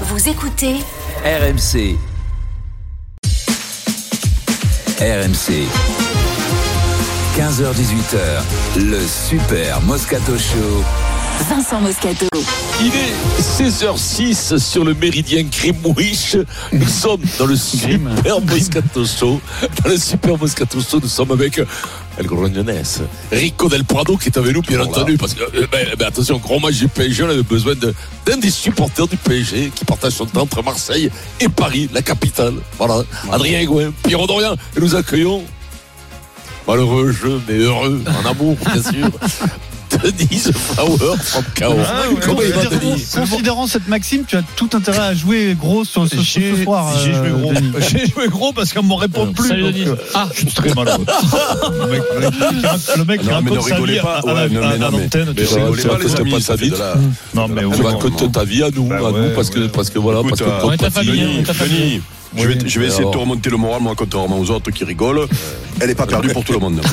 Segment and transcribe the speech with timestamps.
[0.00, 0.74] Vous écoutez
[1.24, 1.96] RMC.
[4.98, 5.68] RMC.
[7.38, 10.84] 15h18h, le Super Moscato Show.
[11.48, 12.26] Vincent Moscato.
[12.80, 16.38] Il est 16h06 sur le méridien Grimwich.
[16.72, 19.40] Nous sommes dans le Super Moscato Show.
[19.82, 21.60] Dans le Super Moscato Show, nous sommes avec
[22.18, 23.00] El Grognonès,
[23.32, 25.16] Rico Del Prado qui est avec nous, bien entendu.
[25.18, 27.92] Parce que, euh, ben, ben, attention, gros match du PSG, on avait besoin de-
[28.24, 32.54] d'un des supporters du PSG qui partage son temps entre Marseille et Paris, la capitale.
[32.78, 33.02] Voilà.
[33.32, 34.54] Adrien Higuain, Pierrot Dorian.
[34.76, 35.42] Et nous accueillons,
[36.68, 39.10] malheureux jeu, mais heureux, en amour, bien sûr.
[40.10, 41.76] Denise Flower from Cahors.
[41.88, 45.14] Ah, ouais, Comment il va, considérant, Denis considérant cette maxime, tu as tout intérêt à
[45.14, 46.92] jouer gros sur ce, ce J'ai soir.
[47.02, 47.52] j'ai euh, joué gros.
[47.54, 47.72] Denis.
[47.90, 49.48] J'ai joué gros parce qu'on me répond plus.
[49.48, 49.84] Salut, Denis.
[50.14, 50.28] Ah.
[50.34, 51.04] je suis très malheureux.
[51.80, 52.02] le mec,
[52.96, 54.14] le mec qui Non, mais ne raconte sa rigolez vie pas.
[54.16, 55.34] à, à Ouais, à mais non, mais- l'antenne.
[55.36, 55.54] tu sais.
[55.62, 56.72] rigolez pas, les amis, pas ça ta vie.
[57.34, 59.68] Non, mais Tu racontes ta vie à nous, Bah à nous, parce que, ouais.
[59.68, 62.00] parce que voilà, parce que euh, On est ta famille, Denis, on est ta famille.
[62.36, 64.84] Je vais, je vais essayer de te remonter le moral, moi, contrairement aux autres qui
[64.84, 65.26] rigolent.
[65.80, 66.80] Elle n'est pas perdue pour tout le monde.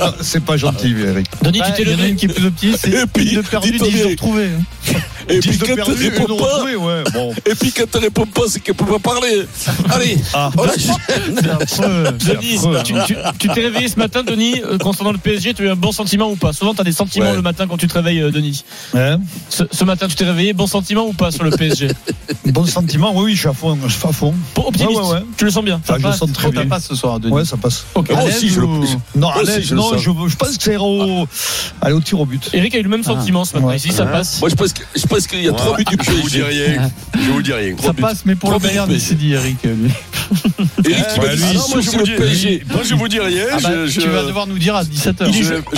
[0.00, 1.26] Ah, C'est pas gentil, Eric.
[1.42, 2.08] Denis, tu t'es en a levé.
[2.10, 4.10] une qui est plus optimiste, Et c'est puis, une de perdu, dis-toi 10 de bien.
[4.10, 4.48] retrouvé.
[5.28, 7.04] Et puis quand perdu, tu réponds pas, ouais.
[7.12, 7.32] Bon.
[7.46, 9.46] et puis quand tu réponds pas, c'est qu'elle peut pas parler.
[9.90, 10.50] Allez, Ah.
[10.56, 10.64] on.
[12.12, 12.58] Denis,
[13.38, 15.92] tu, t'es réveillé ce matin, Denis, euh, concernant le PSG, tu as eu un bon
[15.92, 16.52] sentiment ou pas?
[16.52, 17.36] Souvent, tu as des sentiments Ouais.
[17.36, 18.64] le matin quand tu te réveilles, euh, Denis.
[18.94, 21.88] Hein Ce, ce matin, tu t'es réveillé, bon sentiment ou pas sur le PSG
[22.46, 23.78] Bon sentiment, oui, oui, je suis à fond.
[23.86, 24.34] Je suis à fond.
[24.54, 25.24] Bon, Optimiste, Ouais, ouais, ouais.
[25.36, 25.80] tu le sens bien?
[25.88, 26.18] Ah, je le passe.
[26.18, 26.62] sens très Oh, bien.
[26.62, 27.32] t'as pas ce soir, Denis.
[27.32, 27.84] Ouais, ça passe.
[27.94, 28.10] Ok.
[28.10, 28.84] Moi À aussi, l'aise je le- ou-
[29.16, 30.00] Non, allez, je le non, sens.
[30.02, 31.26] je, je pense que c'est au,
[31.80, 32.50] allez, au tir au but.
[32.52, 33.66] Eric a eu le même sentiment ce matin.
[33.66, 33.76] Ouais.
[33.76, 34.40] Ici, ça passe.
[34.40, 34.82] Moi, je pense que-
[35.14, 36.44] je pense qu'il y a trois buts du Je vous dis PSG.
[36.66, 36.90] rien.
[37.14, 37.74] Je vous dis rien.
[37.82, 39.56] Ça passe, mais pour le Bayern, s'est dit Eric.
[39.64, 39.90] lui.
[40.90, 42.62] Eric, Ouais, m'a dit, lui, c'est non, sûr, moi, je c'est vous le dis- PSG.
[42.72, 43.44] Moi, je vous dis rien.
[43.52, 45.30] Ah bah, Tu vas devoir nous dire à 17h.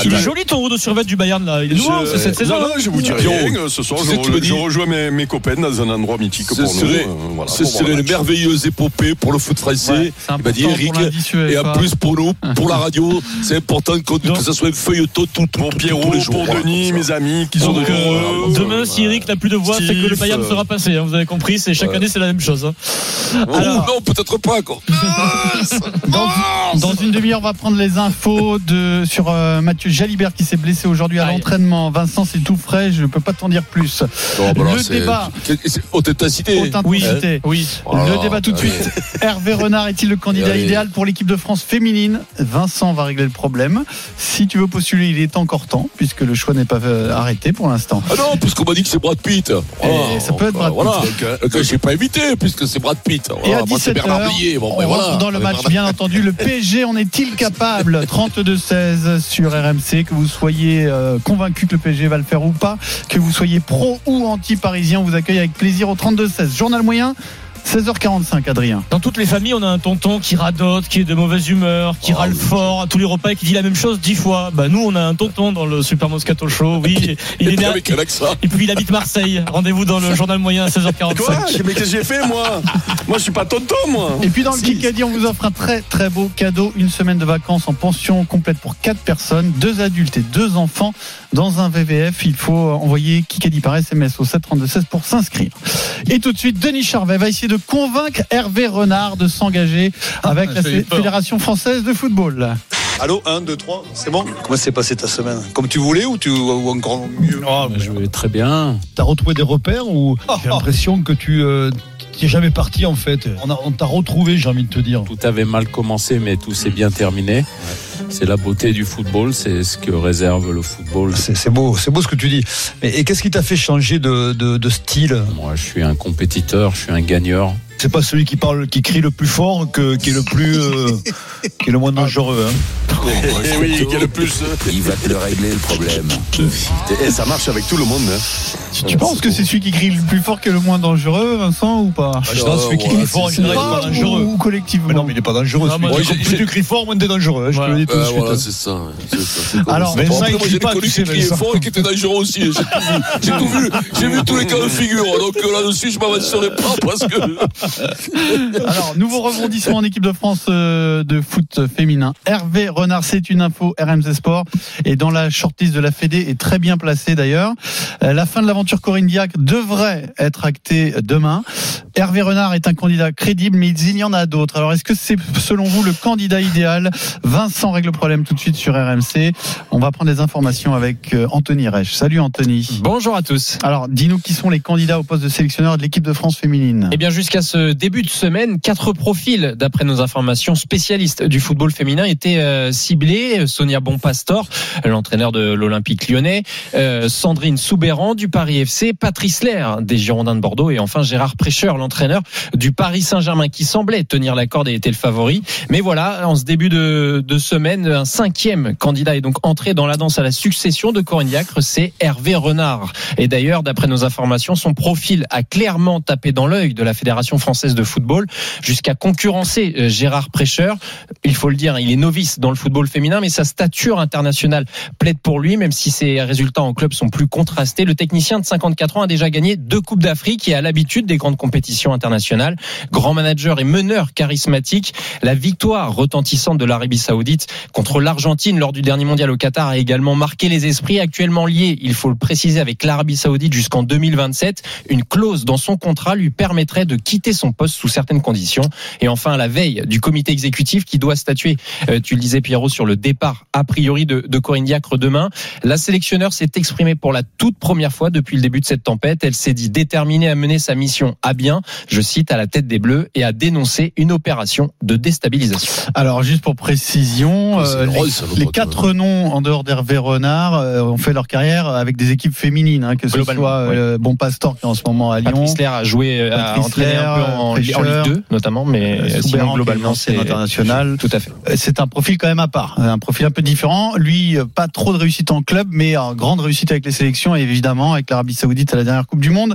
[0.04, 1.64] Il est, joli ton haut de survêt du Bayern là.
[1.64, 2.54] Il est nouveau je- c'est cette saison.
[2.60, 3.68] Non, non, je vous dis rien.
[3.68, 6.64] Ce soir, je, rejoins mes, copains dans un endroit mythique pour nous.
[6.64, 10.12] euh, ce serait le une merveilleuse épopée pour le foot français.
[10.16, 10.92] C'est il dit Eric.
[11.50, 15.26] Et en plus pour nous, pour la radio, c'est important que ça soit un feuilleton
[15.26, 16.44] tout, tout, Pour tout- Pierrot, tous les jours.
[16.44, 19.76] pour Denis, mes amis qui sont de euh, demain, si Eric n'a plus de voix,
[19.78, 20.96] c'est que le Bayern euh, sera passé.
[20.96, 21.96] hein, vous avez compris, c'est chaque Ouais.
[21.96, 22.64] année c'est la même chose.
[22.64, 22.74] hein.
[23.48, 24.62] Oh, Alors- non, peut-être pas.
[24.62, 24.78] Quoi.
[26.08, 26.28] Dans,
[26.78, 30.56] dans une demi-heure, on va prendre les infos de, sur euh, Mathieu Jalibert qui s'est
[30.56, 31.90] blessé aujourd'hui à l'entraînement.
[31.90, 34.02] Vincent, c'est tout frais, je ne peux pas t'en dire plus.
[34.38, 35.30] Non, bah là, Le débat.
[35.92, 36.60] Haute intensité.
[37.44, 37.66] Oui.
[37.84, 38.14] Voilà.
[38.16, 38.90] Le débat tout de suite.
[39.20, 40.64] Hervé Renard est-il le candidat Allez.
[40.64, 42.20] idéal pour l'équipe de France féminine?
[42.38, 43.84] Vincent va régler le problème.
[44.16, 47.52] Si tu veux postuler, il est encore temps, puisque le choix n'est pas euh, arrêté
[47.52, 48.02] pour l'instant.
[48.10, 49.52] Ah non, puisqu'on m'a dit que c'est Brad Pitt.
[49.82, 50.20] Voilà.
[50.20, 50.82] ça peut être Brad Pitt.
[50.82, 51.00] Voilà.
[51.00, 53.28] Donc, euh, Donc, je n'ai pas invité, puisque c'est Brad Pitt.
[53.28, 54.58] Et à Voilà, moi, c'est 17h, Bernard Blier.
[54.58, 56.22] Bon, on ben rentre dans le match, bien entendu.
[56.22, 58.04] Le PSG en est-il capable?
[58.04, 60.04] 32-16 sur RMC.
[60.04, 62.78] Que vous soyez euh, convaincu que le PSG va le faire ou pas,
[63.08, 66.56] que vous soyez pro ou anti-parisien, on vous accueille avec plaisir au 32-16.
[66.56, 67.14] Journal moyen,
[67.66, 68.82] 16h45, Adrien.
[68.90, 71.96] Dans toutes les familles, on a un tonton qui radote, qui est de mauvaise humeur,
[72.00, 72.38] qui Oh, râle oui.
[72.38, 74.50] fort à tous les repas et qui dit la même chose dix fois.
[74.52, 76.80] Bah nous, on a un tonton dans le Super Moscato Show.
[76.84, 78.26] Oui, il est né avec un accent.
[78.42, 79.42] et puis il habite Marseille.
[79.50, 81.62] Rendez-vous dans le journal moyen à Quoi 16h45.
[81.64, 82.62] Mais qu'est-ce que j'ai fait, moi
[83.08, 84.18] Moi, je suis pas tonton, moi.
[84.22, 84.64] Et puis dans le Si.
[84.76, 88.24] Kikadi, on vous offre un très très beau cadeau, une semaine de vacances en pension
[88.24, 90.94] complète pour quatre personnes, deux adultes et deux enfants
[91.32, 92.24] dans un VVF.
[92.24, 95.50] Il faut envoyer Kikadi par SMS au 732-16 pour s'inscrire.
[96.08, 100.52] Et tout de suite, Denis Charvet va essayer de convaincre Hervé Renard de s'engager avec
[100.52, 100.62] la.
[100.62, 102.56] Fédération française de football.
[102.98, 106.16] Allô, 1, 2, 3, c'est bon Comment s'est passée ta semaine Comme tu voulais ou,
[106.16, 108.78] tu, ou encore mieux Ah, mais Je vais très bien.
[108.94, 111.70] T'as retrouvé des repères ou j'ai l'impression que tu euh,
[112.18, 113.28] t'es jamais parti en fait.
[113.44, 115.04] On, a- on t'a retrouvé, j'ai envie de te dire.
[115.04, 117.44] Tout avait mal commencé, mais tout s'est bien terminé.
[118.08, 121.14] C'est la beauté du football, c'est ce que réserve le football.
[121.16, 122.42] C'est c'est beau, c'est beau ce que tu dis.
[122.82, 125.22] Mais, et qu'est-ce qui t'a fait changer de, de, de style?
[125.34, 127.52] Moi, je suis un compétiteur, je suis un gagneur.
[127.78, 130.58] C'est pas celui qui parle, qui crie le plus fort, que, qui est le plus,
[130.58, 130.88] euh,
[131.62, 132.48] qui est le moins dangereux.
[132.48, 132.52] Hein.
[133.44, 134.32] Eh oui, qui est le plus.
[134.72, 136.08] Il va te le régler le problème.
[137.06, 138.02] Et ça marche avec tout le monde.
[138.08, 138.18] hein.
[138.72, 140.78] Tu, tu penses que c'est celui qui crie le plus fort qui est le moins
[140.78, 143.60] dangereux, Vincent, ou pas Je pense que celui qui crie fort, en c'est- général, il
[143.60, 144.22] est Pas dangereux.
[144.22, 145.68] ou, collectivement Mais non, mais il est pas dangereux.
[145.70, 145.90] Ah, celui-là.
[145.92, 147.46] moi, j'ai- j'ai- tu cries fort, moins t'es dangereux.
[147.48, 148.18] hein, je te le dis tout de Euh, suite.
[148.18, 148.38] voilà, hein.
[148.38, 148.76] c'est ça.
[149.10, 150.02] c'est ça, c'est comme Alors, ça.
[150.02, 151.36] Vincent, après, il moi, crie j'ai pas, connu tu sais, qui Vincent.
[151.36, 152.40] fort et qui était dangereux aussi.
[152.42, 153.02] J'ai tout vu.
[153.22, 153.70] J'ai tout vu.
[154.00, 155.04] J'ai vu tous les cas de figure.
[155.20, 157.65] Donc euh, là-dessus, je m'avancerai pas parce que
[158.66, 162.12] Alors, nouveau rebondissement en équipe de France euh, de foot féminin.
[162.26, 164.44] Hervé Renard, c'est une info RMC Sport.
[164.84, 167.52] Et dans la shortlist de la Fédé, est très bien placé d'ailleurs.
[168.02, 171.42] Euh, La fin de l'aventure Corinne Diac devrait être actée demain.
[171.94, 174.56] Hervé Renard est un candidat crédible, mais il y en a d'autres.
[174.56, 176.90] Alors, est-ce que c'est selon vous le candidat idéal?
[177.22, 179.32] Vincent règle le problème tout de suite sur RMC.
[179.70, 181.94] On va prendre des informations avec euh, Anthony Reich.
[181.94, 182.80] Salut Anthony.
[182.82, 183.58] Bonjour à tous.
[183.62, 186.90] Alors, dis-nous qui sont les candidats au poste de sélectionneur de l'équipe de France féminine.
[186.92, 191.72] Eh bien, jusqu'à ce début de semaine, quatre profils, d'après nos informations, spécialistes du football
[191.72, 193.46] féminin étaient euh, ciblés.
[193.46, 194.46] Sonia Bonpastor,
[194.84, 196.42] l'entraîneur de l'Olympique lyonnais,
[196.74, 201.36] euh, Sandrine Soubéran du Paris FC, Patrice Lair des Girondins de Bordeaux et enfin Gérard
[201.36, 202.22] Prêcheur, l'entraîneur
[202.54, 205.42] du Paris Saint-Germain qui semblait tenir la corde et était le favori.
[205.70, 209.86] Mais voilà, en ce début de, de semaine, un cinquième candidat est donc entré dans
[209.86, 212.92] la danse à la succession de Corinne Diacre, c'est Hervé Renard.
[213.18, 217.38] Et d'ailleurs, d'après nos informations, son profil a clairement tapé dans l'œil de la Fédération
[217.38, 218.26] française de football
[218.60, 220.76] jusqu'à concurrencer euh, Gérard Prêcheur.
[221.24, 224.64] Il faut le dire, il est novice dans le football féminin, mais sa stature internationale
[224.98, 227.84] plaide pour lui, même si ses résultats en club sont plus contrastés.
[227.84, 231.18] Le technicien de 54 ans a déjà gagné deux Coupes d'Afrique et a l'habitude des
[231.18, 232.56] grandes compétitions internationales.
[232.90, 234.92] Grand manager et meneur charismatique.
[235.22, 239.78] La victoire retentissante de l'Arabie Saoudite contre l'Argentine lors du dernier mondial au Qatar a
[239.78, 244.62] également marqué les esprits actuellement liés, il faut le préciser, avec l'Arabie Saoudite jusqu'en 2027.
[244.90, 248.64] Une clause dans son contrat lui permettrait de quitter son poste sous certaines conditions.
[249.00, 251.56] Et enfin, à la veille du comité exécutif qui doit statuer,
[251.88, 255.30] euh, tu le disais Pierrot, sur le départ a priori de, de Corinne Diacre demain,
[255.62, 259.22] la sélectionneur s'est exprimée pour la toute première fois depuis le début de cette tempête.
[259.22, 262.66] Elle s'est dit déterminée à mener sa mission à bien, je cite, à la tête
[262.66, 265.90] des Bleus et à dénoncer une opération de déstabilisation.
[265.94, 270.82] Alors, juste pour précision, C'est euh, drôle, les, quatre noms en dehors d'Hervé Renard euh,
[270.82, 274.56] ont fait leur carrière avec des équipes féminines, hein, que ce soit euh, Bon Pastor
[274.58, 275.32] qui est en ce moment à Lyon.
[275.32, 277.74] Patrice Lair a joué, a Patrice entraîné un peu En, en Ligue
[278.04, 280.96] 2 notamment, mais euh, sinon globalement c'est ancienne internationale.
[280.98, 281.30] Tout à fait.
[281.48, 283.96] Euh, C'est un profil quand même à part, un profil un peu différent.
[283.96, 287.34] Lui, euh, pas trop de réussite en club, mais euh, grande réussite avec les sélections
[287.36, 289.54] et évidemment avec l'Arabie Saoudite à la dernière Coupe du Monde.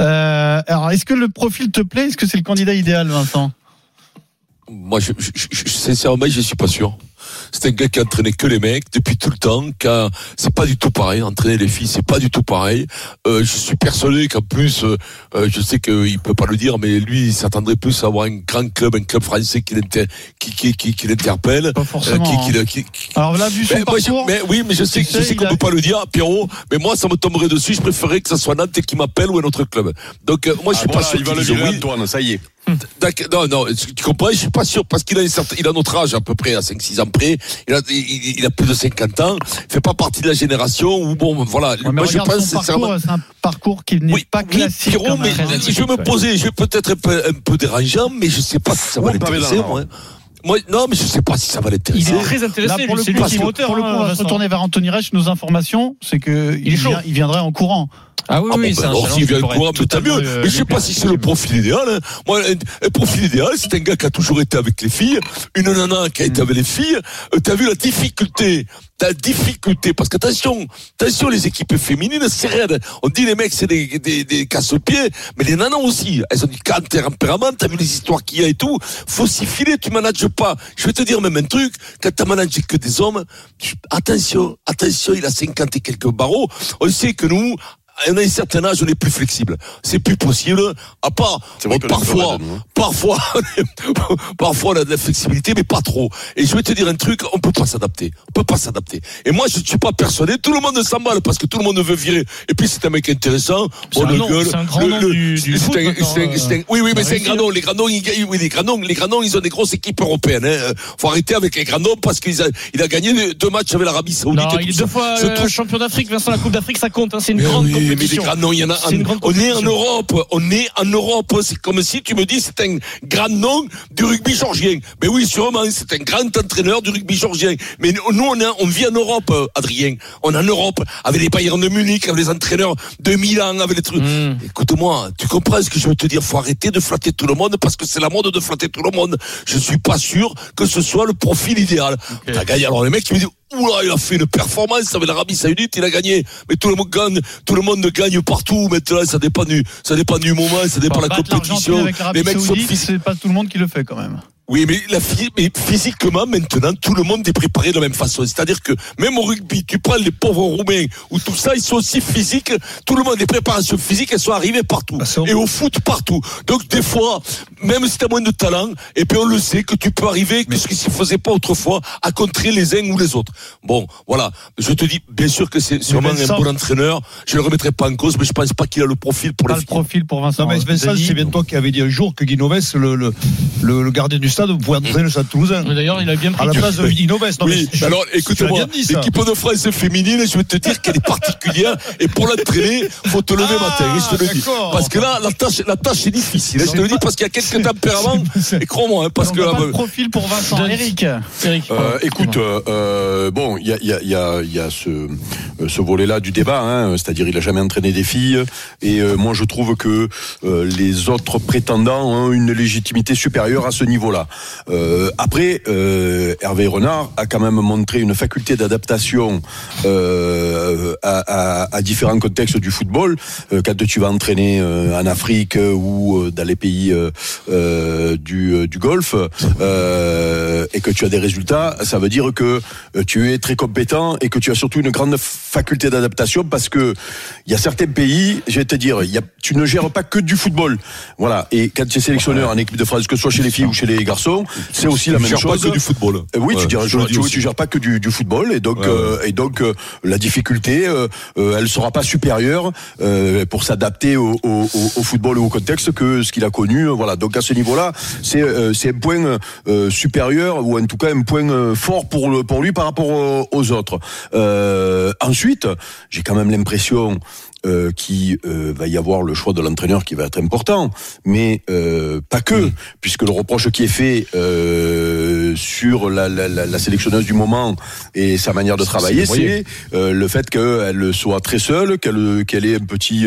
[0.00, 2.06] Euh, alors, est-ce que le profil te plaît?
[2.08, 3.50] Est-ce que c'est le candidat idéal, Vincent?
[4.70, 6.96] Moi, je, je, je- je- sincèrement, je suis pas sûr.
[7.52, 9.64] C'est un gars qui a entraîné que les mecs depuis tout le temps.
[10.36, 11.22] C'est pas du tout pareil.
[11.22, 12.86] Entraîner les filles, c'est pas du tout pareil.
[13.26, 14.96] Euh, je suis persuadé qu'en plus, euh,
[15.34, 18.26] euh, je sais qu'il peut pas le dire, mais lui, il s'attendrait plus à avoir
[18.26, 20.06] un grand club, un club français qui l'inter-
[20.38, 21.72] qui, qui, qui, qui l'interpelle.
[21.74, 22.40] Pas euh, qui, hein.
[22.46, 24.74] qui, le- qui- qui- Alors là, vu son mais, moi, je- parcours, mais oui, mais
[24.74, 26.48] je sais, je sais, qu'on a- peut pas le dire, Pierrot.
[26.70, 27.74] Mais moi, ça me tomberait dessus.
[27.74, 29.92] Je préférerais que ça soit Nantes qui m'appelle ou un autre club.
[30.24, 31.76] Donc, euh, moi, je Ah, suis pas voilà, sûr il va le oui.
[31.76, 32.40] Antoine, ça y est.
[33.32, 33.66] Non, non,
[33.96, 36.14] tu comprends, je suis pas sûr parce qu'il a, une certaine- il a notre âge
[36.14, 37.36] à peu près, à 5-6 ans près.
[37.66, 39.36] Il a, il, il a plus de 50 ans.
[39.68, 41.76] Il fait pas partie de la génération où, bon, voilà.
[41.82, 42.98] Ouais, moi, je pense sincèrement.
[42.98, 44.96] c'est un parcours qui n'est Oui, pas classique.
[44.98, 45.58] Quand mais hein.
[45.66, 48.58] je vais me poser, je vais peut-être un peu, un peu dérangeant, mais je sais
[48.58, 49.68] pas si ça va Ouais, l'intéresser, évidemment.
[49.68, 49.84] moi.
[50.48, 52.10] Moi, non, mais je sais pas si ça va Il l'intéresser.
[52.12, 52.76] est très intéressé.
[52.78, 53.66] Là, pour le coup, lui parce qui est que- moteur.
[53.66, 55.12] pour le coup, hein, on va se retourner vers Anthony Reich.
[55.12, 57.88] Nos informations, c'est que il, vient- il viendrait en courant.
[58.30, 60.12] Ah oui, Ah oui, bon, c'est ben un alors s'il vient courant, mais tant mieux.
[60.12, 61.80] euh, Mais je sais pas si c'est le profil idéal.
[61.88, 61.98] hein.
[62.26, 65.18] Moi, un, un profil idéal, c'est un gars qui a toujours été avec les filles,
[65.56, 66.98] une nana qui a été avec les filles.
[67.34, 68.66] Euh, T'as vu la difficulté,
[69.00, 70.66] la difficulté, parce qu'attention,
[71.00, 72.78] attention, les équipes féminines, c'est raide.
[73.02, 75.08] On dit les mecs, c'est des, des, des casse-pieds,
[75.38, 76.22] mais les nanas aussi.
[76.30, 78.78] Elles ont du calme tempérament, t'as vu les histoires qu'il y a et tout.
[79.06, 80.26] Faut s'y filer, tu manages
[80.76, 83.24] Je vais te dire même un truc, quand t'as managé que des hommes,
[83.90, 86.48] attention, attention, il a 50 et quelques barreaux.
[86.80, 87.56] On sait que nous,
[88.08, 89.56] on a un certain âge, on est plus flexible.
[89.82, 90.60] C'est plus possible.
[91.02, 92.38] À part, bon, parfois,
[92.74, 93.18] parfois,
[94.38, 96.10] parfois on a de la flexibilité, mais pas trop.
[96.36, 98.10] Et je vais te dire un truc, on peut pas s'adapter.
[98.28, 99.00] On peut pas s'adapter.
[99.24, 100.38] Et moi, je ne suis pas persuadé.
[100.38, 102.24] Tout le monde s'emballe parce que tout le monde veut virer.
[102.48, 103.68] Et puis c'est un mec intéressant.
[103.96, 105.82] Un le nom, gueule, c'est un grand le- nom le- du- du c'est foot un-
[105.84, 107.50] maintenant, c'est un- c'est un- Oui, oui, mais c'est un grand nom.
[107.50, 108.02] Les grands noms, ils.
[108.28, 110.44] Oui, les grands noms, les grands noms, ils ont des grosses équipes européennes.
[110.44, 110.72] Hein.
[110.98, 113.86] Faut arrêter avec les grands noms parce qu'il a, il a gagné deux matchs avec
[113.86, 114.40] l'Arabie Saoudite.
[114.44, 114.80] Non, et il tout est ça.
[114.84, 116.08] deux fois euh, champion d'Afrique.
[116.10, 117.14] Vincent, la Coupe d'Afrique, ça compte.
[117.14, 118.22] hein, C'est une mais grande oui, mais les compétition.
[118.22, 118.78] grands noms, il y en a.
[119.22, 119.62] On est en.
[119.62, 121.34] Europe, on est en Europe.
[121.42, 124.78] C'est comme si tu me dis c'est un grand nom du rugby georgien.
[125.02, 127.54] Mais oui, sûrement, c'est un grand entraîneur du rugby georgien.
[127.78, 128.02] Mais nous,
[128.60, 129.96] on, vit en Europe, Adrien.
[130.22, 133.76] On est en Europe, avec les Bayern de Munich, avec les entraîneurs de Milan, avec
[133.76, 134.02] les trucs.
[134.02, 134.38] Mm.
[134.46, 136.22] Écoute-moi, tu comprends ce que je veux te dire?
[136.22, 138.82] Faut arrêter de flatter tout le monde parce que c'est la mode de flatter tout
[138.82, 139.16] le monde.
[139.46, 141.96] Je suis pas sûr que ce soit le profil idéal.
[142.26, 142.66] T'as gagné.
[142.66, 145.74] Alors les mecs qui me disent Oula, il a fait une performance avec l'Arabie Saoudite,
[145.76, 146.24] il a gagné.
[146.48, 148.68] Mais tout le monde gagne, tout le monde gagne partout.
[148.68, 151.84] Maintenant, ça dépend du, ça dépend du moment, ça dépend de la compétition.
[152.14, 152.86] Les mecs sont Saoudite, physiques.
[152.86, 154.20] c'est pas tout le monde qui le fait quand même.
[154.50, 154.98] Oui, mais, la,
[155.36, 158.22] mais physiquement, maintenant, tout le monde est préparé de la même façon.
[158.24, 161.76] C'est-à-dire que même au rugby, tu prends les pauvres Roumains ou tout ça, ils sont
[161.76, 162.52] aussi physiques.
[162.86, 164.96] Tout le monde est préparations physiques, elles sont arrivées partout.
[164.96, 166.22] Bah, et au foot, partout.
[166.46, 167.20] Donc, des fois,
[167.62, 170.08] même si tu as moins de talent, et puis on le sait que tu peux
[170.08, 173.14] arriver, que ce qui ne se faisait pas autrefois, à contrer les uns ou les
[173.16, 173.32] autres.
[173.62, 174.30] Bon, voilà.
[174.56, 177.02] Je te dis, bien sûr que c'est sûrement Vincent- un bon entraîneur.
[177.26, 179.34] Je ne le remettrai pas en cause, mais je pense pas qu'il a le profil
[179.34, 180.44] pour Pas les le profil pour Vincent.
[180.44, 183.12] Non mais Vincent, c'est bien toi qui avais dit un jour que Guinoves, le, le,
[183.60, 185.62] le, le gardien du stade, pouvait entraîner le Stade Toulousain.
[185.64, 186.46] D'ailleurs, il a bien À pris.
[186.48, 186.82] la place de
[187.46, 191.76] mais je- alors écoute-moi, l'équipe de France féminine, je vais te dire qu'elle est particulière
[192.00, 194.42] et pour l'entraîner, faut te lever Ah, matin, je te le dis.
[194.72, 197.24] Parce que là, la tâche, la tâche est difficile, je te le dis parce qu'il
[197.24, 198.22] y a quelques tempéraments,
[198.60, 200.64] et crois-moi, hein, parce On que là, pas de euh, profil pour Vincent.
[200.66, 201.04] Eric.
[201.44, 201.64] Eric.
[201.70, 204.58] Euh, écoute, euh, euh, bon, il y a, il y a, il y a, y
[204.60, 205.08] a ce, euh,
[205.66, 208.42] ce volet-là du débat, hein, c'est-à-dire il a jamais entraîné des filles,
[208.82, 210.08] et euh, moi je trouve que
[210.44, 214.26] euh, les autres prétendants ont une légitimité supérieure à ce niveau-là.
[214.70, 219.42] Euh, après, euh, Hervé Renard a quand même montré une faculté d'adaptation
[219.84, 223.16] euh, à, différents contextes du football.
[223.52, 227.10] Euh, quand tu vas entraîner euh, en Afrique euh, ou euh, dans les pays euh,
[227.50, 229.14] euh, du, euh, du Golfe
[229.60, 232.60] euh, et que tu as des résultats, ça veut dire que
[232.96, 235.16] euh, tu es très compétent et que tu as surtout une grande
[235.50, 236.94] faculté d'adaptation parce que
[237.46, 240.02] il y a certains pays, je vais te dire, y a, tu ne gères pas
[240.02, 240.76] que du football.
[241.16, 241.48] Voilà.
[241.52, 243.64] Et quand tu es sélectionneur en équipe de France, que ce soit chez les filles
[243.64, 245.60] ou chez les garçons, c'est aussi la tu même gères chose.
[245.62, 246.16] pas que du football.
[246.36, 247.30] Euh, oui, tu, dirais, tu, aussi.
[247.30, 249.72] tu gères pas que du, du football et donc Ouais, euh, et donc euh,
[250.04, 255.38] la difficulté, euh, euh, elle sera pas supérieure euh, pour s'adapter au, au, au- football
[255.38, 256.86] ou au contexte que ce qu'il a connu.
[256.88, 257.16] Voilà.
[257.16, 261.08] Donc à ce niveau-là, c'est euh, c'est un point euh, supérieur ou en tout cas
[261.14, 263.98] un point fort pour le, pour lui par rapport aux, aux autres.
[264.34, 265.68] Euh, ensuite,
[266.10, 267.20] j'ai quand même l'impression
[267.64, 270.90] euh, qu'il euh, va y avoir le choix de l'entraîneur qui va être important,
[271.24, 274.26] mais euh, pas que, puisque le reproche qui est fait
[275.56, 277.76] sur la, la, la, la sélectionneuse du moment
[278.16, 282.76] et sa manière de travailler, c'est le fait qu'elle soit très seule, qu'elle qu'elle ait
[282.76, 283.26] un petit,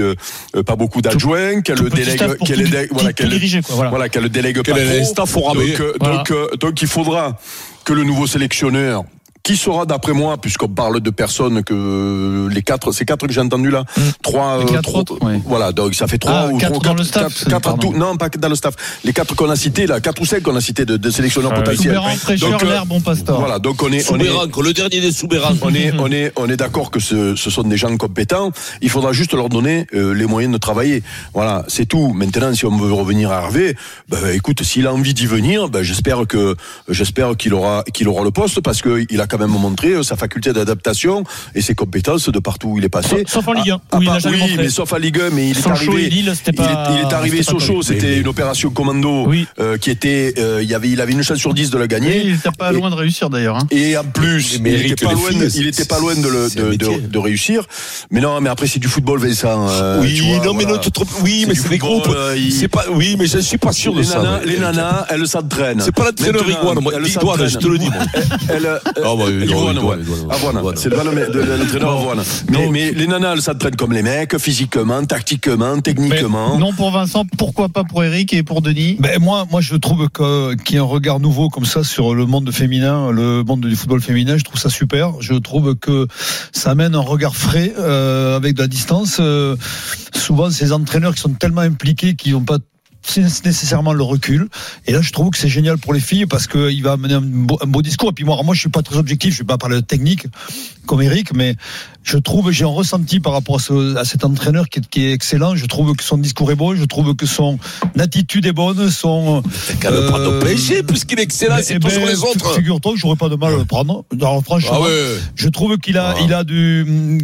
[0.65, 3.29] pas beaucoup d'adjoints, qu'elle délègue, qu'elle délègue- voilà, qu'elle
[3.69, 3.89] voilà.
[3.89, 5.11] voilà, qu'elle délègue pas ait un trop.
[5.11, 5.77] staff au rabais.
[5.77, 6.23] Donc, Voilà.
[6.29, 7.37] donc, donc il faudra
[7.85, 9.03] que le nouveau sélectionneur
[9.43, 13.41] qui sera d'après moi, puisqu'on parle de personnes que les quatre, c'est quatre que j'ai
[13.41, 13.85] entendu là,
[14.21, 15.41] trois, Les euh, quatre trois- autres, ouais.
[15.45, 17.93] voilà, donc ça fait trois Ah, ou quatre trois, dans le staff, quatre, quatre tout-
[17.93, 20.43] non pas que dans le staff, les quatre qu'on a cités là, quatre ou cinq
[20.43, 21.95] qu'on a cités de, de sélectionneurs potentiels.
[21.95, 23.39] Soubéran, Fraîcheur, Donc, euh, l'air, bon pasteur.
[23.39, 24.23] Voilà, donc on est, on est,
[24.63, 25.11] le dernier des
[25.61, 28.51] on est, on est, on est d'accord que ce, ce sont des gens compétents.
[28.81, 31.03] Il faudra juste leur donner euh, les moyens de travailler.
[31.33, 32.13] Voilà, c'est tout.
[32.13, 33.75] Maintenant, si on veut revenir à Hervé,
[34.09, 36.55] ben, écoute, s'il a envie d'y venir, ben, j'espère que,
[36.89, 40.15] j'espère qu'il aura, qu'il aura le poste parce que il a quand même montré sa
[40.17, 41.23] faculté d'adaptation
[41.55, 43.23] et ses compétences de partout où il est passé.
[43.27, 44.57] Sauf en Ligue 1, À- à où il part- n'a jamais oui, montré.
[44.63, 46.09] mais sauf à Ligue 1, mais il est Sochaux arrivé.
[46.09, 49.47] Lille, il pas- est, il est arrivé c'était pas Sochaux, c'était une opération commando Oui.
[49.59, 51.87] euh, qui était, euh, il y avait, il avait une chance sur 10 de la
[51.87, 52.21] gagner.
[52.25, 53.55] il n'était pas Et- loin de réussir d'ailleurs.
[53.57, 53.67] hein.
[53.71, 56.27] Et en plus, Mais il Eric, était pas loin, filles, il était pas loin de,
[56.27, 56.97] le, c'est un de, métier.
[56.99, 57.65] de, de réussir.
[58.11, 59.67] Mais non, mais après c'est du football, Vincent.
[59.69, 60.79] euh, oui, tu vois, non, mais non.
[61.23, 62.07] Oui, C'est mais c'est des groupes.
[62.13, 64.41] euh, il- C'est pas, oui, mais je suis pas sûr de les ça.
[64.45, 65.79] les nanas, elles s'entraînent.
[65.81, 66.93] C'est pas Maintenant, Iguane, moi.
[67.47, 67.89] je te le dis,
[69.23, 70.75] Avoine.
[70.75, 72.23] C'est le ballon de, de l'entraîneur Avoine.
[72.49, 76.57] Mais, mais les nanas, elles s'entraînent comme les mecs, physiquement, tactiquement, techniquement.
[76.57, 78.97] Non pour Vincent, pourquoi pas pour Eric et pour Denis?
[78.99, 82.15] Ben moi, moi, je trouve que qu'il y a un regard nouveau comme ça sur
[82.15, 84.37] le monde féminin, le monde du football féminin.
[84.37, 85.21] Je trouve ça super.
[85.21, 86.07] Je trouve que
[86.51, 89.17] ça amène un regard frais euh, avec de la distance.
[89.19, 89.55] Euh,
[90.13, 92.57] souvent, ces entraîneurs qui sont tellement impliqués, qui n'ont pas
[93.17, 94.47] nécessairement le recul.
[94.87, 97.21] Et là, je trouve que c'est génial pour les filles parce qu'il va amener un
[97.21, 98.09] beau, discours.
[98.09, 99.33] Et puis moi, moi, je suis pas très objectif.
[99.33, 100.25] Je vais pas parler de technique
[100.85, 101.55] comme Eric, mais
[102.03, 105.05] je trouve, j'ai un ressenti par rapport à, ce- à cet entraîneur qui est, qui
[105.05, 105.55] est excellent.
[105.55, 106.75] Je trouve que son discours est bon.
[106.75, 107.59] Je trouve que son
[107.99, 108.89] attitude est bonne.
[108.89, 109.43] Son
[109.79, 112.19] Qu'à le prendre au Euh, PSG, puisqu'il est excellent, mais- c'est eh toujours ben, les
[112.23, 112.55] autres.
[112.55, 114.03] Figure-toi que j'aurais pas de mal à le prendre.
[114.19, 115.19] Alors, franchement, Ah ouais.
[115.35, 116.21] je trouve qu'il a, Ah.
[116.25, 116.81] il a du,